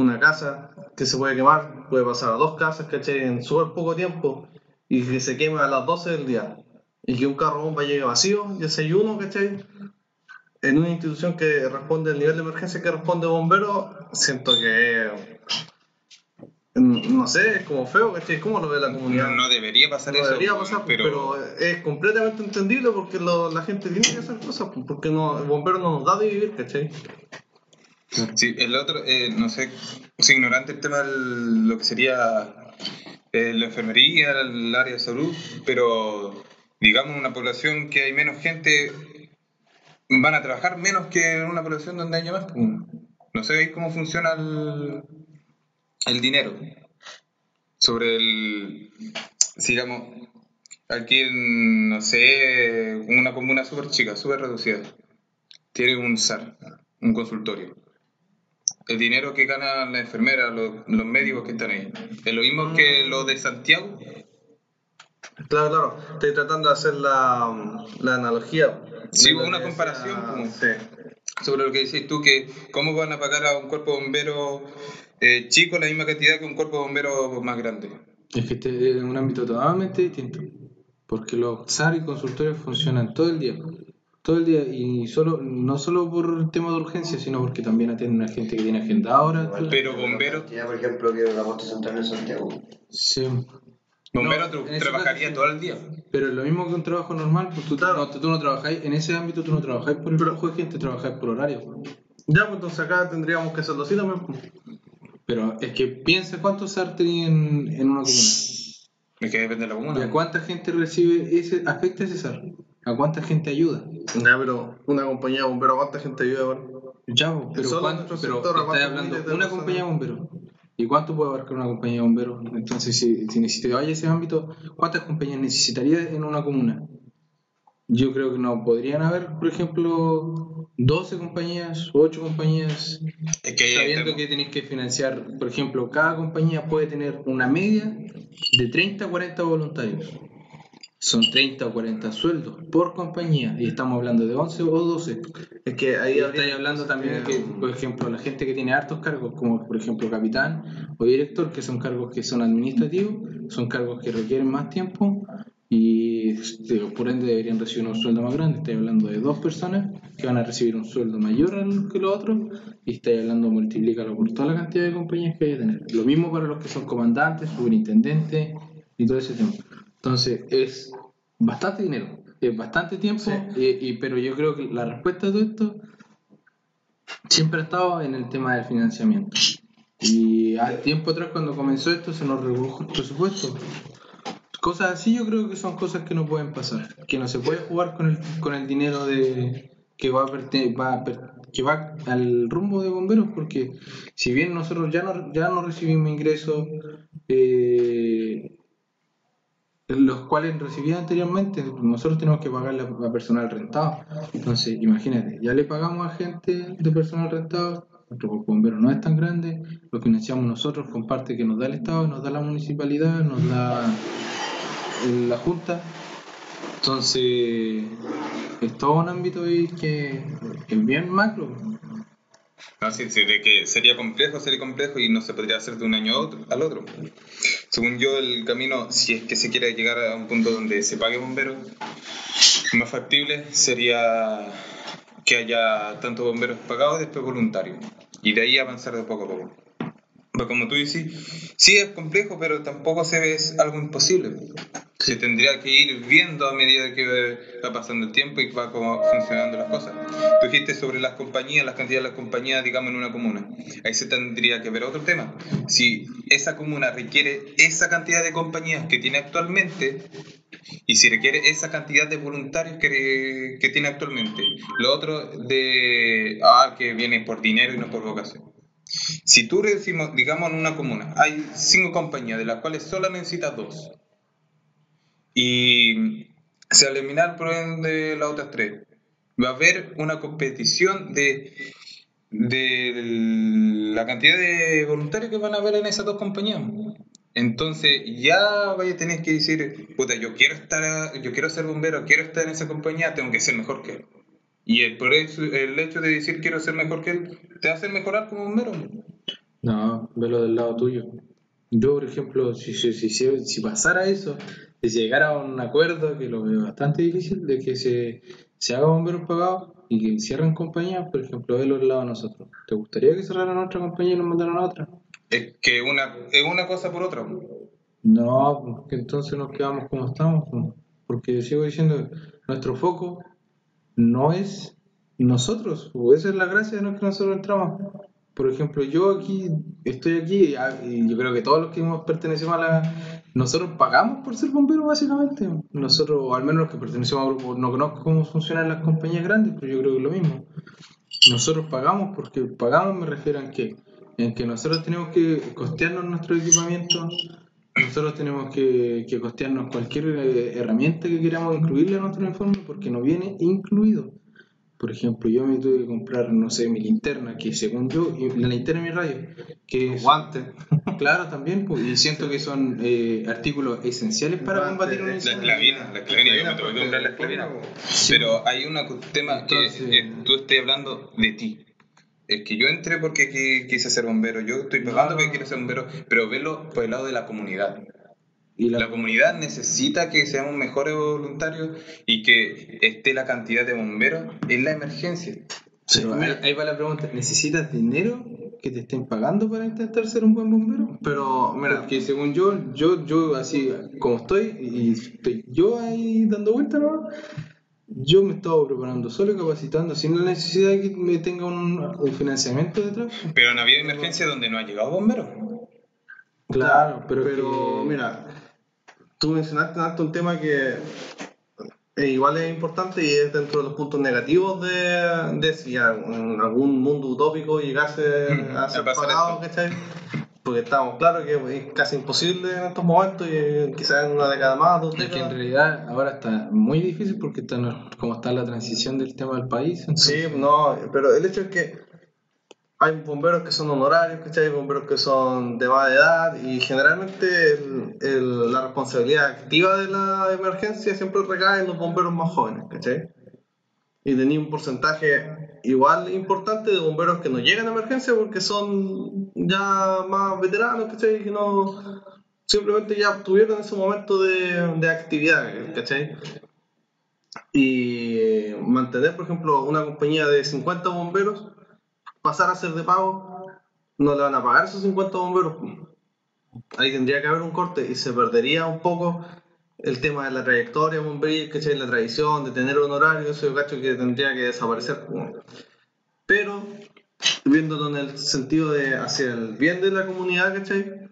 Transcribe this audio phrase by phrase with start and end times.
[0.00, 3.20] Una casa que se puede quemar, puede pasar a dos casas, ¿cachai?
[3.20, 4.48] En súper poco tiempo
[4.88, 6.56] y que se queme a las 12 del día
[7.04, 9.64] y que un carro bomba llegue vacío, ya hay uno, ¿cachai?
[10.62, 15.10] En una institución que responde al nivel de emergencia que responde bombero, siento que
[16.74, 18.38] mm, no sé, es como feo, ¿cachai?
[18.40, 19.28] ¿Cómo lo ve la comunidad?
[19.30, 20.28] No, no debería pasar No eso.
[20.28, 21.44] debería pasar, pero, pero...
[21.58, 25.78] es completamente entendible porque lo- la gente tiene que hacer cosas, porque no, el bombero
[25.78, 26.90] no nos da de vivir, ¿cachai?
[28.34, 29.70] Sí, el otro, eh, no sé,
[30.16, 31.12] es ignorante el tema de
[31.68, 32.54] lo que sería
[33.32, 35.32] eh, la enfermería, el área de salud,
[35.64, 36.42] pero
[36.80, 38.90] digamos una población que hay menos gente,
[40.08, 42.46] van a trabajar menos que en una población donde haya más.
[42.46, 42.66] pues.
[43.32, 45.02] No sé cómo funciona el,
[46.06, 46.58] el dinero.
[47.78, 48.90] Sobre el,
[49.68, 50.28] digamos,
[50.88, 54.80] aquí en, no sé, una comuna súper chica, súper reducida,
[55.72, 56.58] tiene un SAR,
[57.00, 57.76] un consultorio.
[58.88, 61.92] El dinero que ganan las enfermeras, los, los médicos que están ahí,
[62.24, 63.98] es lo mismo que lo de Santiago.
[65.48, 65.96] Claro, claro.
[66.14, 68.80] Estoy tratando de hacer la, la analogía.
[69.12, 70.66] Sí, una comparación, como- Sí.
[71.44, 74.62] sobre lo que decís tú, que cómo van a pagar a un cuerpo de bombero
[75.20, 77.90] eh, chico la misma cantidad que un cuerpo de bombero más grande.
[78.34, 80.40] Es que este es un ámbito totalmente distinto.
[81.06, 83.58] Porque los SAR y consultorios funcionan todo el día.
[84.22, 84.62] Todo el día.
[84.64, 88.56] Y solo no solo por el tema de urgencia, sino porque también atienden a gente
[88.56, 89.50] que tiene agenda ahora.
[89.70, 92.48] Pero bombero, Ya, por ejemplo, que la posta central en Santiago.
[92.90, 93.22] Sí.
[94.12, 95.78] bombero No, trabajaría caso todo el día.
[96.10, 97.96] Pero es lo mismo que un trabajo normal, pues tú, Claro.
[97.96, 100.78] no, tú no trabajáis, en ese ámbito tú no trabajáis por el flujo de gente,
[100.78, 101.60] trabajáis por horario.
[102.26, 104.20] Ya, pues entonces acá tendríamos que hacerlo así también.
[104.26, 104.38] pues.
[105.24, 108.10] Pero es que piensa cuántos SAR en, en una comuna.
[109.20, 110.10] Es que depende de la ¿Y a comuna.
[110.10, 112.42] cuánta gente recibe ese, afecta ese SAR?
[112.84, 113.84] ¿A cuánta gente ayuda?
[114.14, 116.60] Ya, pero una compañía de bomberos, ¿cuánta gente ayuda ahora?
[117.06, 120.20] Ya, pero, Solo ¿cuánto- pero sector, ¿a estás hablando de una compañía de bomberos.
[120.76, 122.42] ¿Y cuánto puede abarcar una compañía de bomberos?
[122.54, 126.86] Entonces, si, si, a ese ámbito, ¿cuántas compañías necesitarías en una comuna?
[127.86, 133.00] Yo creo que no podrían haber, por ejemplo, 12 compañías, 8 compañías,
[133.42, 137.84] Es que sabiendo que tenéis que financiar, por ejemplo, cada compañía puede tener una media
[138.56, 140.08] de 30 a 40 voluntarios.
[141.02, 145.22] Son 30 o 40 sueldos por compañía y estamos hablando de 11 o 12.
[145.64, 149.32] Es que ahí estáis hablando también que, por ejemplo, la gente que tiene hartos cargos,
[149.32, 153.14] como por ejemplo capitán o director, que son cargos que son administrativos,
[153.48, 155.26] son cargos que requieren más tiempo
[155.70, 158.58] y este, por ende deberían recibir un sueldo más grande.
[158.58, 162.60] Estáis hablando de dos personas que van a recibir un sueldo mayor que los otros
[162.84, 165.86] y estáis hablando, multiplícalo por toda la cantidad de compañías que hay que tener.
[165.94, 168.54] Lo mismo para los que son comandantes, superintendentes
[168.98, 169.52] y todo ese tema.
[170.02, 170.92] Entonces, es
[171.38, 173.32] bastante dinero, es bastante tiempo, Sí.
[173.56, 175.76] y, y- pero yo creo que la respuesta a todo esto
[177.28, 179.36] siempre ha estado en el tema del financiamiento.
[180.00, 183.54] Y al tiempo atrás, cuando comenzó esto, se nos redujo el presupuesto.
[184.62, 187.58] Cosas así yo creo que son cosas que no pueden pasar, que no se puede
[187.58, 191.94] jugar con el, con el dinero de que va, a va a per- que va
[192.06, 193.72] al rumbo de bomberos, porque
[194.14, 196.66] si bien nosotros ya no, ya no recibimos ingresos,
[197.28, 198.19] eh,
[199.96, 204.00] los cuales recibía anteriormente, nosotros tenemos que pagarle a personal rentado.
[204.32, 209.16] Entonces, imagínate, ya le pagamos a gente de personal rentado, nuestro bombero no es tan
[209.16, 213.20] grande, lo financiamos nosotros con parte que nos da el Estado, nos da la municipalidad,
[213.24, 213.82] nos da
[215.28, 215.80] la Junta.
[216.76, 217.84] Entonces,
[218.60, 220.24] es todo un ámbito ahí que
[220.68, 221.56] es bien macro.
[222.80, 225.84] No, sí, sí, de que sería complejo, sería complejo y no se podría hacer de
[225.84, 226.84] un año al otro.
[227.68, 230.96] Según yo, el camino, si es que se quiere llegar a un punto donde se
[230.96, 231.56] pague bomberos,
[232.72, 234.52] más factible sería
[235.24, 237.78] que haya tanto bomberos pagados y después voluntarios.
[238.22, 239.59] Y de ahí avanzar de poco a poco.
[240.48, 244.30] Como tú dices, sí es complejo, pero tampoco se ve es algo imposible.
[244.98, 249.02] Se tendría que ir viendo a medida que va pasando el tiempo y va como
[249.02, 249.94] funcionando las cosas.
[250.40, 253.48] Tú dijiste sobre las compañías, las cantidades de las compañías, digamos, en una comuna.
[253.84, 255.34] Ahí se tendría que ver otro tema.
[255.68, 260.02] Si esa comuna requiere esa cantidad de compañías que tiene actualmente
[260.86, 264.42] y si requiere esa cantidad de voluntarios que, que tiene actualmente.
[264.78, 268.50] Lo otro de, ah, que viene por dinero y no por vocación.
[269.24, 273.56] Si tú decimos, digamos en una comuna, hay cinco compañías, de las cuales solo necesitas
[273.56, 273.92] dos.
[275.32, 276.26] Y
[276.70, 278.82] se eliminar por ende las otras tres.
[279.42, 281.54] Va a haber una competición de,
[282.30, 282.92] de
[283.94, 286.60] la cantidad de voluntarios que van a haber en esas dos compañías.
[287.34, 292.04] Entonces ya vaya a tener que decir, puta, yo quiero estar, yo quiero ser bombero,
[292.04, 294.06] quiero estar en esa compañía, tengo que ser mejor que él.
[294.70, 297.88] Y el, por eso, el hecho de decir quiero ser mejor que él, te hace
[297.88, 298.70] mejorar como bombero.
[299.62, 301.06] No, velo del lado tuyo.
[301.72, 304.38] Yo, por ejemplo, si, si, si, si, si pasara eso,
[304.80, 308.22] de llegara a un acuerdo, que lo veo bastante difícil, de que se,
[308.58, 312.48] se haga bomberos pagados y que cierren compañías, por ejemplo, velo del lado de nosotros.
[312.68, 314.88] ¿Te gustaría que cerraran otra compañía y nos mandaran a otra?
[315.30, 317.26] Es que una, es una cosa por otra.
[318.04, 320.44] No, pues, entonces nos quedamos como estamos.
[320.48, 320.64] pues.
[321.08, 322.08] Porque sigo diciendo,
[322.46, 323.24] nuestro foco
[324.00, 324.76] no es
[325.18, 325.90] nosotros.
[325.92, 327.80] pues, Esa es la gracia de lo que nosotros entramos.
[328.34, 329.50] por ejemplo, yo aquí
[329.84, 332.94] estoy aquí ah, y yo creo que todos los que hemos pertenecemos a la...
[333.34, 335.48] Nosotros pagamos por ser bomberos básicamente.
[335.72, 339.24] Nosotros, o al menos los que pertenecemos a grupos, no conozco cómo funcionan las compañías
[339.24, 340.44] grandes, pero yo creo que es lo mismo.
[341.30, 343.76] Nosotros pagamos porque pagamos me refiero a que,
[344.16, 347.08] en que nosotros tenemos que costearnos nuestro equipamiento,
[347.76, 352.90] nosotros tenemos que, que costearnos cualquier eh, herramienta que queramos incluirle a nuestro informe porque
[352.90, 354.12] no viene incluido.
[354.76, 358.30] Por ejemplo, yo me tuve que comprar, no sé, mi linterna, que según yo, y
[358.40, 359.14] la linterna de mi radio,
[359.66, 360.42] que es- Guantes.
[360.98, 365.12] claro también, pues, y siento que son eh, artículos esenciales para Guantes, combatir un la
[365.12, 365.40] La incendio.
[365.50, 367.48] esclavina, la esclavina, yo me tuve que comprar la esclavina.
[368.08, 371.58] Pero hay un tema que Entonces- eh, tú estás hablando de ti.
[372.30, 375.58] Es que yo entré porque qui- quise ser bombero, yo estoy pagando porque quiero ser
[375.58, 377.82] bombero, pero velo por el lado de la comunidad.
[378.56, 381.70] Y la- La comunidad necesita que seamos mejores voluntarios
[382.06, 385.34] y que esté la cantidad de bomberos en la emergencia.
[385.92, 388.24] pero ahí, ahí va la pregunta, ¿necesitas dinero
[388.62, 390.98] que te estén pagando para intentar ser un buen bombero?
[391.02, 396.52] Pero, mira, Porque según yo, yo, yo así como estoy, y estoy yo ahí dando
[396.52, 397.08] vueltas, ¿no?
[398.02, 401.78] Yo me estaba preparando solo y capacitando sin la necesidad de que me tenga un,
[401.98, 403.12] un financiamiento detrás.
[403.34, 405.26] Pero no había emergencia donde no ha llegado bomberos.
[406.48, 407.50] Claro, pero, pero
[407.82, 408.26] que- mira,
[409.18, 410.74] tú mencionaste antes un tema que
[411.96, 416.40] eh, igual es importante y es dentro de los puntos negativos de, de si en
[416.40, 418.02] algún mundo utópico llegase
[418.56, 419.70] a ser pagado, ¿cachai?
[420.42, 424.56] Porque estamos claros que es casi imposible en estos momentos y quizás en una década
[424.56, 425.32] más, dos Es que en décadas.
[425.34, 427.56] realidad ahora está muy difícil porque está,
[427.98, 429.80] como está la transición del tema del país.
[429.80, 431.78] entonces- Sí, no, pero el hecho es que
[432.78, 434.44] hay bomberos que son honorarios, ¿cachai?
[434.46, 439.88] Hay bomberos que son de más edad y generalmente el- el- la responsabilidad activa de
[439.88, 443.10] la emergencia siempre recae en los bomberos más jóvenes, ¿cachai?
[444.04, 449.30] Y tenía un porcentaje igual importante de bomberos que no llegan a emergencia porque son
[449.34, 451.22] ya más veteranos, ¿cachai?
[451.22, 452.02] Que no
[452.46, 455.52] simplemente ya tuvieron ese momento de, de actividad,
[457.52, 461.48] y mantener, por ejemplo, una compañía de 50 bomberos,
[462.22, 463.46] pasar a ser de pago,
[463.98, 465.56] no le van a pagar esos 50 bomberos.
[466.78, 469.24] Ahí tendría que haber un corte y se perdería un poco
[469.82, 471.00] el tema de la trayectoria
[471.50, 471.78] ¿cachai?
[471.78, 475.06] La tradición de tener un horario, eso yo cacho que tendría que desaparecer.
[476.26, 476.66] Pero,
[477.44, 481.08] viéndolo en el sentido de hacia el bien de la comunidad, ¿cachai?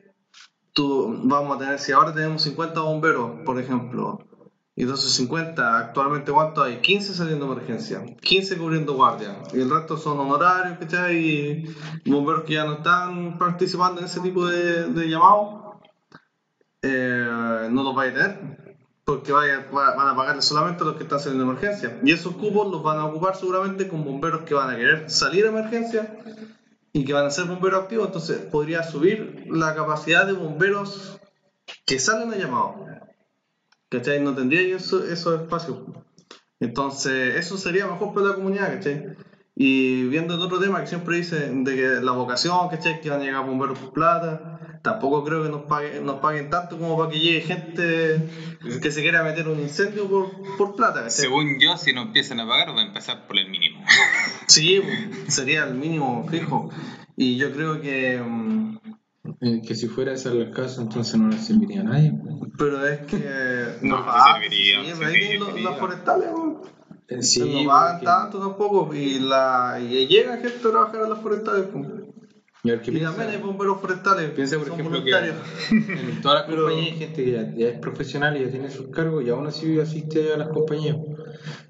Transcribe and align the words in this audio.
Tú, 0.72 1.20
vamos 1.24 1.56
a 1.56 1.58
tener, 1.58 1.78
si 1.78 1.92
ahora 1.92 2.14
tenemos 2.14 2.42
50 2.42 2.80
bomberos, 2.80 3.40
por 3.44 3.58
ejemplo, 3.58 4.18
y 4.76 4.84
esos 4.84 5.10
50, 5.10 5.76
actualmente 5.76 6.30
¿cuánto 6.30 6.62
hay? 6.62 6.80
15 6.80 7.12
saliendo 7.12 7.46
de 7.46 7.52
emergencia, 7.54 8.04
15 8.20 8.58
cubriendo 8.58 8.94
guardia, 8.94 9.42
y 9.52 9.60
el 9.60 9.70
resto 9.70 9.96
son 9.96 10.20
honorarios, 10.20 10.78
¿cachai? 10.78 11.16
Y 12.04 12.08
bomberos 12.08 12.44
que 12.44 12.54
ya 12.54 12.64
no 12.64 12.74
están 12.74 13.38
participando 13.38 14.00
en 14.00 14.06
ese 14.06 14.20
tipo 14.20 14.46
de, 14.46 14.84
de 14.84 15.08
llamados, 15.08 15.68
eh, 16.80 17.68
no 17.72 17.82
los 17.82 17.94
vaya 17.94 18.12
a 18.12 18.14
tener, 18.14 18.57
porque 19.08 19.32
vaya- 19.32 19.66
va- 19.74 19.94
van 19.96 20.08
a 20.08 20.14
pagarle 20.14 20.42
solamente 20.42 20.82
a 20.82 20.86
los 20.86 20.96
que 20.96 21.04
están 21.04 21.18
saliendo 21.18 21.44
de 21.46 21.50
emergencia. 21.52 21.98
Y 22.04 22.12
esos 22.12 22.34
cupos 22.34 22.70
los 22.70 22.82
van 22.82 22.98
a 22.98 23.06
ocupar 23.06 23.34
seguramente 23.36 23.88
con 23.88 24.04
bomberos 24.04 24.42
que 24.42 24.52
van 24.52 24.68
a 24.68 24.76
querer 24.76 25.08
salir 25.10 25.46
a 25.46 25.48
emergencia 25.48 26.14
y 26.92 27.06
que 27.06 27.14
van 27.14 27.24
a 27.24 27.30
ser 27.30 27.46
bomberos 27.46 27.84
activos, 27.84 28.08
entonces 28.08 28.36
podría 28.36 28.82
subir 28.82 29.46
la 29.48 29.74
capacidad 29.74 30.26
de 30.26 30.34
bomberos 30.34 31.18
que 31.86 31.98
salen 31.98 32.34
a 32.34 32.36
llamado. 32.36 32.84
¿Cachai? 33.88 34.20
No 34.20 34.34
tendría 34.34 34.60
yo 34.68 34.76
eso- 34.76 35.02
esos 35.02 35.40
espacios. 35.40 35.78
Entonces, 36.60 37.36
eso 37.36 37.56
sería 37.56 37.86
mejor 37.86 38.12
para 38.12 38.26
la 38.26 38.34
comunidad, 38.34 38.74
¿cachai? 38.74 39.16
Y 39.60 40.04
viendo 40.04 40.34
el 40.34 40.40
otro 40.40 40.60
tema 40.60 40.80
que 40.80 40.86
siempre 40.86 41.16
dicen 41.16 41.64
de 41.64 41.74
que 41.74 41.82
la 42.00 42.12
vocación, 42.12 42.68
¿cachai? 42.68 43.00
Que 43.00 43.10
van 43.10 43.20
a 43.22 43.24
llegar 43.24 43.44
bomberos 43.44 43.76
por 43.76 43.92
plata, 43.92 44.78
tampoco 44.84 45.24
creo 45.24 45.42
que 45.42 45.48
nos 45.48 45.62
paguen, 45.62 46.06
nos 46.06 46.20
paguen 46.20 46.48
tanto 46.48 46.78
como 46.78 46.96
para 46.96 47.10
que 47.10 47.18
llegue 47.18 47.40
gente 47.40 48.20
que 48.80 48.90
se 48.92 49.02
quiera 49.02 49.24
meter 49.24 49.48
un 49.48 49.58
incendio 49.58 50.08
por, 50.08 50.30
por 50.56 50.76
plata, 50.76 51.00
¿cachai? 51.02 51.10
Según 51.10 51.58
yo, 51.58 51.76
si 51.76 51.92
no 51.92 52.02
empiezan 52.02 52.38
a 52.38 52.46
pagar, 52.46 52.68
va 52.76 52.82
a 52.82 52.86
empezar 52.86 53.26
por 53.26 53.36
el 53.36 53.50
mínimo. 53.50 53.84
Sí, 54.46 54.80
pues, 54.82 55.34
sería 55.34 55.64
el 55.64 55.74
mínimo 55.74 56.26
fijo. 56.30 56.70
Y 57.16 57.36
yo 57.36 57.52
creo 57.52 57.80
que... 57.82 58.18
mm, 58.24 58.78
Eh, 59.42 59.60
que 59.66 59.74
si 59.74 59.88
fuera 59.88 60.12
esa 60.12 60.30
el 60.30 60.52
caso, 60.52 60.80
entonces 60.82 61.16
no 61.20 61.28
le 61.28 61.36
serviría 61.38 61.80
a 61.80 61.84
nadie. 61.84 62.12
Pero 62.56 62.86
es 62.86 63.00
que... 63.00 63.76
No, 63.82 63.96
ah, 64.06 64.38
sí 64.40 64.48
serviría, 64.48 64.84
sí, 64.84 64.90
los- 65.36 65.48
serviría. 65.48 65.70
las 65.70 65.78
forestales, 65.80 66.28
¿no? 66.30 66.62
Sí, 67.20 67.40
no 67.62 67.68
pagan 67.68 67.92
porque- 67.94 68.04
tanto 68.06 68.38
tampoco 68.38 68.94
y, 68.94 69.18
la, 69.20 69.78
y 69.80 70.06
llega 70.06 70.36
gente 70.36 70.58
a 70.58 70.70
trabajar 70.70 71.02
a 71.02 71.08
las 71.08 71.18
forestales. 71.20 71.66
pues. 71.72 71.86
Y, 72.64 72.70
¿qué 72.70 72.90
Y 72.90 72.94
piensa? 72.94 73.10
también 73.10 73.30
hay 73.30 73.36
bomberos 73.38 73.80
forestales. 73.80 74.30
Piensa, 74.32 74.58
por 74.58 74.68
ejemplo, 74.68 75.02
que 75.02 75.10
en 75.10 76.20
todas 76.20 76.46
las 76.48 76.54
compañías 76.56 76.92
hay 76.92 76.98
gente 76.98 77.24
que 77.24 77.30
ya, 77.32 77.54
ya 77.54 77.68
es 77.68 77.78
profesional 77.78 78.36
y 78.36 78.44
ya 78.44 78.50
tiene 78.50 78.68
sus 78.70 78.88
cargos 78.88 79.24
y 79.24 79.30
aún 79.30 79.46
así 79.46 79.78
asiste 79.80 80.32
a 80.34 80.36
las 80.36 80.48
compañías. 80.48 80.96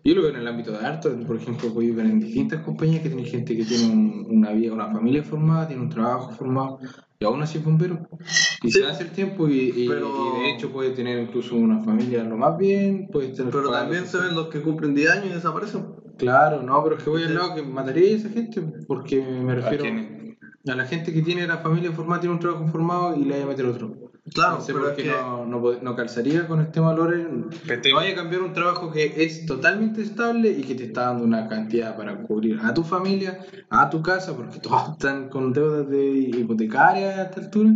Yo 0.04 0.14
lo 0.14 0.22
veo 0.22 0.31
en 0.31 0.37
el 0.37 0.48
ámbito 0.48 0.72
de 0.72 0.78
harto, 0.78 1.11
por 1.26 1.37
ejemplo, 1.37 1.70
voy 1.70 1.90
ver 1.90 2.07
en 2.07 2.20
distintas 2.20 2.62
compañías 2.62 3.02
que 3.02 3.09
tienen 3.09 3.26
gente 3.26 3.57
que 3.57 3.64
tiene 3.64 3.92
un- 3.92 4.26
una 4.31 4.52
vida, 4.52 4.72
una 4.72 4.90
familia 4.90 5.22
formada, 5.22 5.66
tiene 5.68 5.83
un 5.83 5.88
trabajo 5.90 6.31
formado 6.33 6.78
y 7.20 7.24
aún 7.24 7.42
así 7.42 7.59
es 7.59 7.64
bombero. 7.64 8.09
Y 8.62 8.70
Sí. 8.70 8.78
se 8.81 8.87
hace 8.87 9.04
el 9.04 9.11
tiempo 9.11 9.48
y, 9.48 9.72
y- 9.76 9.88
Pero- 9.88 10.37
y 10.38 10.40
de 10.42 10.50
hecho 10.54 10.70
puede 10.72 10.90
tener 10.90 11.18
incluso 11.20 11.57
una 11.57 11.81
familia 11.81 12.22
lo 12.24 12.37
más 12.37 12.57
bien, 12.57 13.09
puede 13.12 13.28
tener 13.28 13.52
Pero 13.52 13.70
también 13.70 14.07
se 14.07 14.18
ven 14.18 14.35
los 14.35 14.48
que 14.48 14.61
cumplen 14.62 14.94
10 14.94 15.11
años 15.11 15.26
y 15.26 15.35
desaparecen. 15.35 15.87
Claro, 16.16 16.62
no, 16.62 16.83
pero 16.83 16.96
es 16.96 17.02
que 17.04 17.11
voy 17.11 17.22
al 17.22 17.35
lado 17.35 17.54
que 17.54 17.62
mataría 17.62 18.12
a 18.14 18.16
esa 18.16 18.28
gente 18.28 18.61
porque 18.87 19.20
me 19.22 19.54
refiero 19.54 19.85
a 20.66 20.74
la 20.74 20.85
gente 20.85 21.12
que 21.12 21.22
tiene 21.22 21.46
la 21.46 21.59
familia 21.59 21.92
formada, 21.92 22.20
tiene 22.20 22.35
un 22.35 22.40
trabajo 22.40 22.66
formado 22.68 23.16
y 23.16 23.24
le 23.24 23.31
vaya 23.33 23.44
a 23.44 23.48
meter 23.48 23.66
otro. 23.66 24.08
Claro, 24.35 24.57
no 24.57 24.61
sé 24.61 24.73
pero 24.73 24.85
por 24.85 24.91
es 24.93 24.97
qué 24.97 25.03
que- 25.05 25.11
no, 25.11 25.81
no, 25.83 25.97
calzaría 25.97 26.47
con 26.47 26.61
el 26.61 26.71
tema 26.71 26.95
Loren. 26.95 27.47
Pero 27.67 27.81
te- 27.83 27.91
No 27.91 27.97
vaya 27.97 28.12
a 28.12 28.14
cambiar 28.14 28.43
un 28.43 28.53
trabajo 28.53 28.91
que 28.91 29.12
es 29.25 29.47
totalmente 29.47 30.03
estable 30.03 30.51
y 30.51 30.62
que 30.62 30.75
te 30.75 30.85
está 30.85 31.07
dando 31.07 31.25
una 31.25 31.49
cantidad 31.49 31.97
para 31.97 32.21
cubrir 32.23 32.59
a 32.62 32.73
tu 32.75 32.83
familia, 32.83 33.38
a 33.71 33.88
tu 33.91 34.03
casa, 34.03 34.37
porque 34.37 34.61
todos 34.61 34.91
están 34.93 35.29
con 35.29 35.53
deudas 35.53 35.88
de 35.88 36.11
hipotecarias 36.19 37.19
a 37.19 37.23
esta 37.25 37.41
altura. 37.41 37.71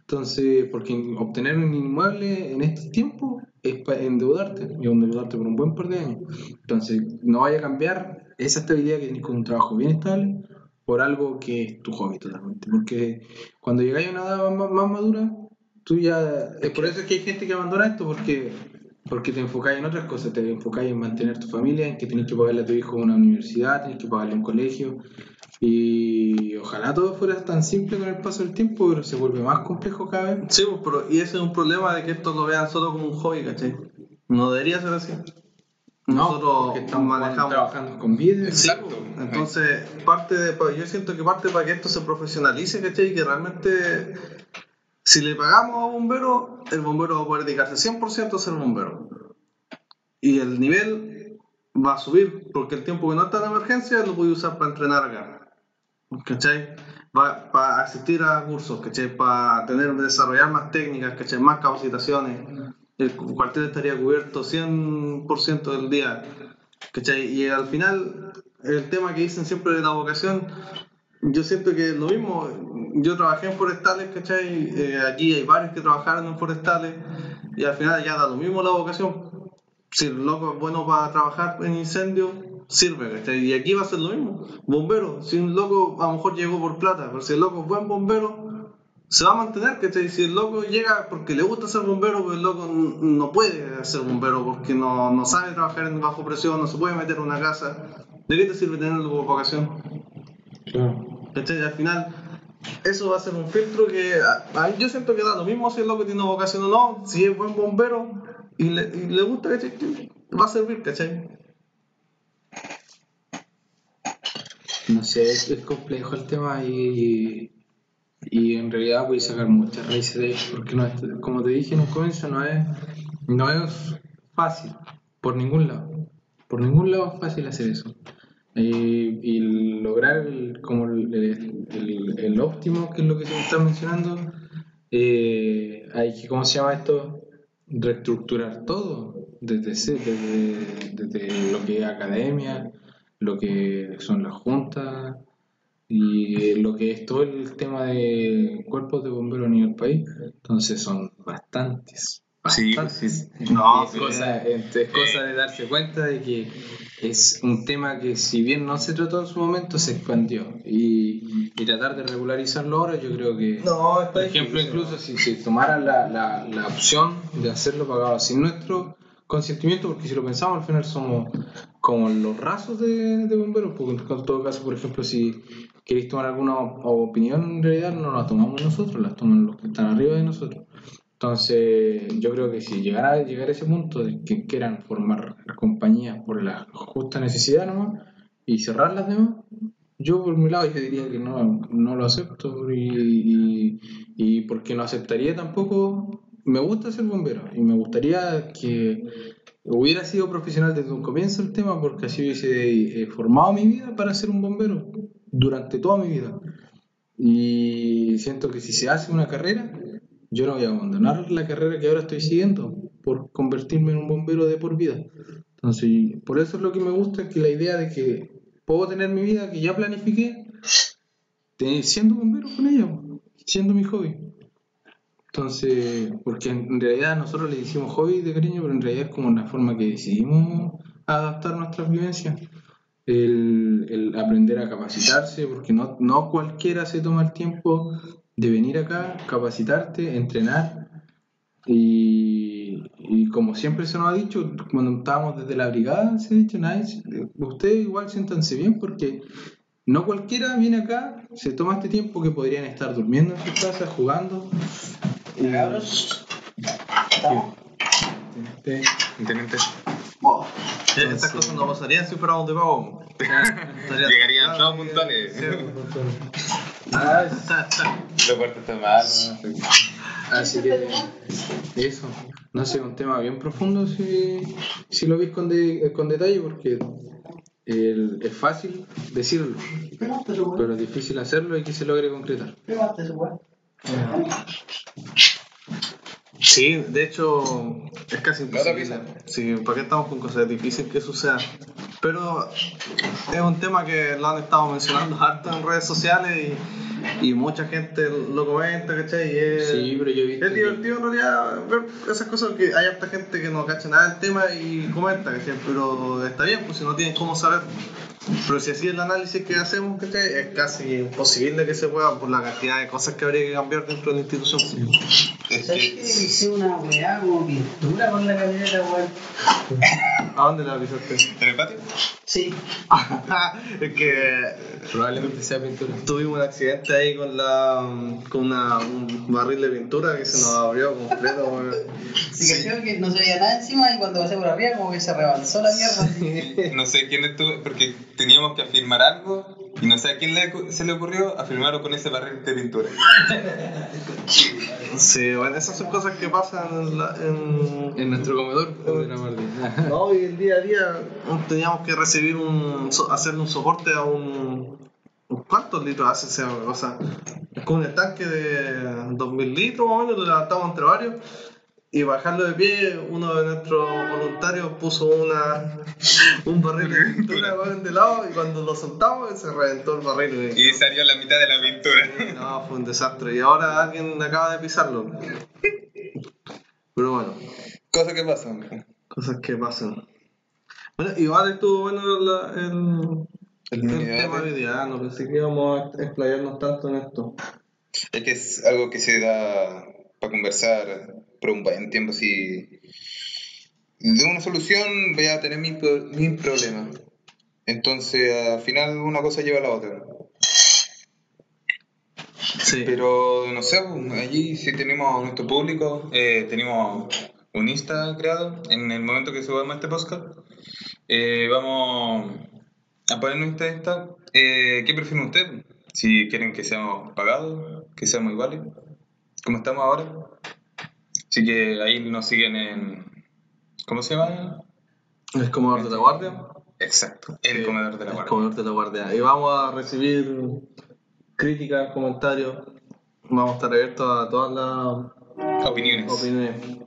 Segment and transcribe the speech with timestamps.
[0.00, 5.56] Entonces, porque obtener un inmueble en estos tiempos es para endeudarte y endeudarte por un
[5.56, 6.18] buen par de años.
[6.60, 10.42] Entonces, no vaya a cambiar esa estabilidad que tienes con un trabajo bien estable
[10.84, 12.68] por algo que es tu hobby totalmente.
[12.70, 13.22] Porque
[13.60, 15.30] cuando llegáis a una edad más, más madura,
[15.84, 16.50] tú ya...
[16.60, 18.52] Es por eso es que hay gente que abandona esto, porque,
[19.08, 22.26] porque te enfocáis en otras cosas, te enfocáis en mantener tu familia, en que tenés
[22.26, 24.98] que pagarle a tu hijo una universidad, tenés que pagarle un colegio,
[25.60, 29.60] y, ojalá todo fuera tan simple con el paso del tiempo, pero se vuelve más
[29.60, 30.44] complejo cada vez.
[30.48, 33.06] Sí, pues, pero, y ese es un problema de que esto lo vean solo como
[33.06, 33.76] un hobby, ¿cachai?
[34.28, 35.12] No debería ser así.
[36.06, 37.50] Nosotros porque estamos manejamos.
[37.50, 38.18] trabajando con.
[38.18, 38.94] Sí, Exacto.
[39.18, 43.12] entonces, parte de, yo siento que parte para que esto se profesionalice, ¿cachai?
[43.12, 44.14] Y que realmente,
[45.04, 49.08] si le pagamos a bombero, el bombero va a poder dedicarse 100% a ser bombero.
[50.20, 51.38] Y el nivel
[51.76, 54.70] va a subir, porque el tiempo que no está en emergencia lo puede usar para
[54.70, 55.50] entrenar acá.
[56.24, 56.74] ¿Cachai?
[57.12, 59.14] Para asistir a cursos, ¿cachai?
[59.16, 61.38] Para tener, desarrollar más técnicas, ¿cachai?
[61.38, 62.38] Más capacitaciones.
[62.98, 66.22] El cu- cuartel estaría cubierto 100% del día,
[66.92, 67.26] ¿cachai?
[67.26, 70.46] Y al final, el tema que dicen siempre de la vocación,
[71.22, 72.72] yo siento que es lo mismo.
[72.96, 74.70] Yo trabajé en forestales, ¿cachai?
[74.76, 76.94] Eh, aquí hay varios que trabajaron en forestales
[77.56, 79.50] y al final ya da lo mismo la vocación.
[79.90, 82.30] Si el loco es bueno para trabajar en incendio,
[82.68, 83.38] sirve, ¿cachai?
[83.44, 84.46] Y aquí va a ser lo mismo.
[84.66, 87.66] Bombero, si un loco a lo mejor llegó por plata, pero si el loco es
[87.66, 88.72] buen bombero,
[89.08, 90.08] se va a mantener, ¿cachai?
[90.08, 94.02] Si el loco llega porque le gusta ser bombero, pues el loco no puede ser
[94.02, 97.40] bombero porque no, no sabe trabajar en bajo presión, no se puede meter en una
[97.40, 97.76] casa.
[98.28, 99.68] ¿De qué te sirve tenerlo como vocación?
[100.66, 101.28] Claro.
[101.34, 101.60] ¿Cachai?
[101.60, 102.23] Al final,
[102.84, 104.20] eso va a ser un filtro que
[104.78, 107.36] yo siento que da lo mismo si el loco tiene vocación o no, si es
[107.36, 108.22] buen bombero
[108.58, 110.10] y le, le gusta, ¿cachai?
[110.38, 111.28] Va a servir, ¿cachai?
[114.88, 117.50] No sé, es, complejo el tema y,
[118.30, 121.50] y en realidad voy a sacar muchas raíces de ahí, porque no es- como te
[121.50, 122.66] dije en un comienzo, no es,
[123.26, 123.96] no es
[124.34, 124.72] fácil,
[125.20, 125.90] por ningún lado.
[126.48, 127.94] Por ningún lado es fácil hacer eso.
[128.56, 129.40] Y, y
[129.80, 134.16] lograr el, como el, el- el- el óptimo, que es lo que se está mencionando,
[134.90, 137.22] eh, hay que, ¿cómo se llama esto?
[137.66, 142.70] Reestructurar todo, desde, desde, desde lo que es academia,
[143.18, 145.16] lo que son las juntas
[145.88, 150.08] y lo que es todo el tema de cuerpos de bomberos a nivel país.
[150.22, 152.23] Entonces son bastantes.
[152.50, 152.76] Sí.
[153.50, 156.52] No, es, cosa, es, es cosa de darse cuenta de que
[157.00, 160.58] es un tema que si bien no se trató en su momento, se expandió.
[160.64, 163.60] Y, y tratar de regularizarlo ahora yo creo que...
[163.64, 168.18] No, está Por ejemplo, incluso si se tomara la, la, la opción de hacerlo pagado
[168.18, 171.30] sin nuestro consentimiento, porque si lo pensamos, al final somos
[171.80, 175.42] como los rasos de, de bomberos, porque en todo caso, por ejemplo, si
[175.84, 179.86] queréis tomar alguna opinión, en realidad no la tomamos nosotros, las toman los que están
[179.86, 180.64] arriba de nosotros.
[181.14, 185.36] Entonces, yo creo que si llegara a llegar a ese punto de que quieran formar
[185.56, 188.02] compañías por la justa necesidad nomás
[188.44, 189.06] y cerrar las
[189.98, 193.80] yo por mi lado yo diría que no, no lo acepto y, y,
[194.16, 199.04] y porque no aceptaría tampoco, me gusta ser bombero y me gustaría que
[199.62, 203.96] hubiera sido profesional desde un comienzo el tema porque así hubiese eh, formado mi vida
[203.96, 204.90] para ser un bombero
[205.26, 206.38] durante toda mi vida.
[207.16, 209.72] Y siento que si se hace una carrera,
[210.34, 214.08] yo no voy a abandonar la carrera que ahora estoy siguiendo por convertirme en un
[214.08, 214.96] bombero de por vida.
[215.56, 219.10] Entonces, por eso es lo que me gusta, que la idea de que puedo tener
[219.10, 220.46] mi vida que ya planifiqué,
[221.82, 223.00] siendo bombero con ella,
[223.46, 224.16] siendo mi hobby.
[225.32, 229.28] Entonces, porque en realidad nosotros le decimos hobby de cariño, pero en realidad es como
[229.28, 232.40] una forma que decidimos adaptar nuestras vivencias.
[233.06, 237.92] El, el aprender a capacitarse, porque no, no cualquiera se toma el tiempo
[238.36, 240.88] de venir acá, capacitarte, entrenar.
[241.66, 246.36] Y, y como siempre se nos ha dicho, cuando estábamos desde la brigada, se ha
[246.38, 247.02] dicho, nice,
[247.38, 249.22] ustedes igual siéntanse bien porque
[249.86, 253.88] no cualquiera viene acá, se toma este tiempo que podrían estar durmiendo en sus casas,
[253.90, 254.46] jugando.
[255.36, 255.46] Y.
[260.20, 260.44] Wow.
[260.96, 263.04] Estas cosas no pasarían si fuéramos de pago.
[263.18, 264.76] Estaría- Llegarían todos.
[265.34, 265.44] Sí.
[266.92, 267.24] ah,
[268.28, 268.36] Lo
[268.80, 269.04] mal.
[270.32, 270.88] Así que
[271.76, 272.06] eso,
[272.52, 274.40] no sé, un tema bien profundo si,
[274.90, 276.78] si lo veis con, de- con detalle porque
[277.66, 279.56] el- es fácil decirlo,
[280.56, 282.54] pero es difícil hacerlo y que se logre concretar.
[286.40, 287.42] Sí, de hecho,
[288.10, 289.00] es casi imposible.
[289.26, 290.42] Sí, ¿para qué estamos con cosas?
[290.42, 291.38] Es difícil que suceda.
[292.04, 296.52] Pero es un tema que lo han estado mencionando harto en redes sociales
[297.22, 299.32] y, y mucha gente lo comenta, ¿cachai?
[299.32, 302.74] Y es, Sí, pero yo he visto es divertido en realidad ver esas cosas que
[302.74, 305.54] hay harta gente que no cacha nada del tema y comenta, ¿cachai?
[305.66, 307.60] Pero está bien, pues si no tienen cómo saber.
[308.46, 312.30] Pero si así es el análisis que hacemos, es casi imposible que se pueda por
[312.30, 314.60] la cantidad de cosas que habría que cambiar dentro de la institución.
[315.50, 319.08] Es ¿Sabes que que hice una weá como pintura con la camioneta, weón?
[320.36, 321.16] ¿A dónde la pisaste?
[321.40, 321.76] ¿En el patio?
[322.24, 322.54] Sí.
[323.80, 324.14] es que
[324.90, 325.94] Probablemente sea pintura.
[326.06, 327.86] tuvimos un accidente ahí con la
[328.30, 331.44] con una, un barril de pintura que se nos abrió completo.
[331.46, 331.74] weón.
[332.32, 335.00] Se cayó que no se veía nada encima y cuando pasé por arriba como que
[335.00, 336.74] se rebalsó la mierda.
[336.74, 339.46] No sé quién estuvo, porque teníamos que afirmar algo
[339.80, 342.88] y no sé a quién le- se le ocurrió afirmarlo con ese barril de pintura.
[344.96, 348.74] Sí, bueno, esas son cosas que pasan en, la- en, En nuestro comedor.
[349.88, 351.00] No, y el día a día
[351.48, 354.78] teníamos que recibir un, hacerle un soporte a un,
[355.48, 356.96] ¿cuántos litros hace esa cosa?
[357.54, 358.82] Es como un estanque de
[359.16, 361.14] 2000 litros más o menos, lo levantamos entre varios
[361.96, 365.78] y bajarlo de pie, uno de nuestros voluntarios puso una,
[366.44, 370.52] un barril de pintura de lado y cuando lo soltamos se reventó el barril.
[370.58, 372.34] Y salió la mitad de la pintura.
[372.34, 375.06] No, fue un desastre y ahora alguien acaba de pisarlo.
[376.94, 377.34] Pero bueno.
[377.92, 378.56] Cosa que pasa.
[379.06, 380.08] Cosas que pasan.
[380.96, 383.26] Bueno, igual estuvo bueno la- el,
[383.70, 383.80] El
[384.16, 387.34] tema de hoy día, no pensé que íbamos a explayarnos tanto en esto.
[388.10, 389.93] Es que es algo que se da
[390.24, 392.12] para conversar por un buen tiempo.
[392.12, 392.80] Si
[393.98, 397.00] de una solución voy a tener pro- mil problemas.
[397.66, 400.02] Entonces, al final, una cosa lleva a la otra.
[402.62, 402.82] Sí.
[402.86, 407.08] Pero no sé, pues, allí sí tenemos nuestro público, eh, tenemos
[407.52, 410.24] un Insta creado en el momento que subamos este podcast.
[411.08, 412.36] Eh, vamos
[413.10, 414.08] a poner nuestra Insta.
[414.32, 415.64] Eh, ¿Qué prefieren ustedes?
[415.92, 418.60] Si quieren que seamos pagados, que seamos iguales,
[419.44, 420.04] como estamos ahora.
[421.28, 423.24] Así que ahí nos siguen en.
[423.86, 424.58] ¿Cómo se llama?
[425.34, 426.46] El comedor de la guardia.
[426.78, 428.28] Exacto, el comedor de la El guardia.
[428.28, 429.14] comedor de la guardia.
[429.14, 430.38] Y vamos a recibir
[431.36, 432.56] críticas, comentarios.
[433.24, 436.12] Vamos a estar abiertos a todas las Opiniones.
[436.12, 436.78] opiniones.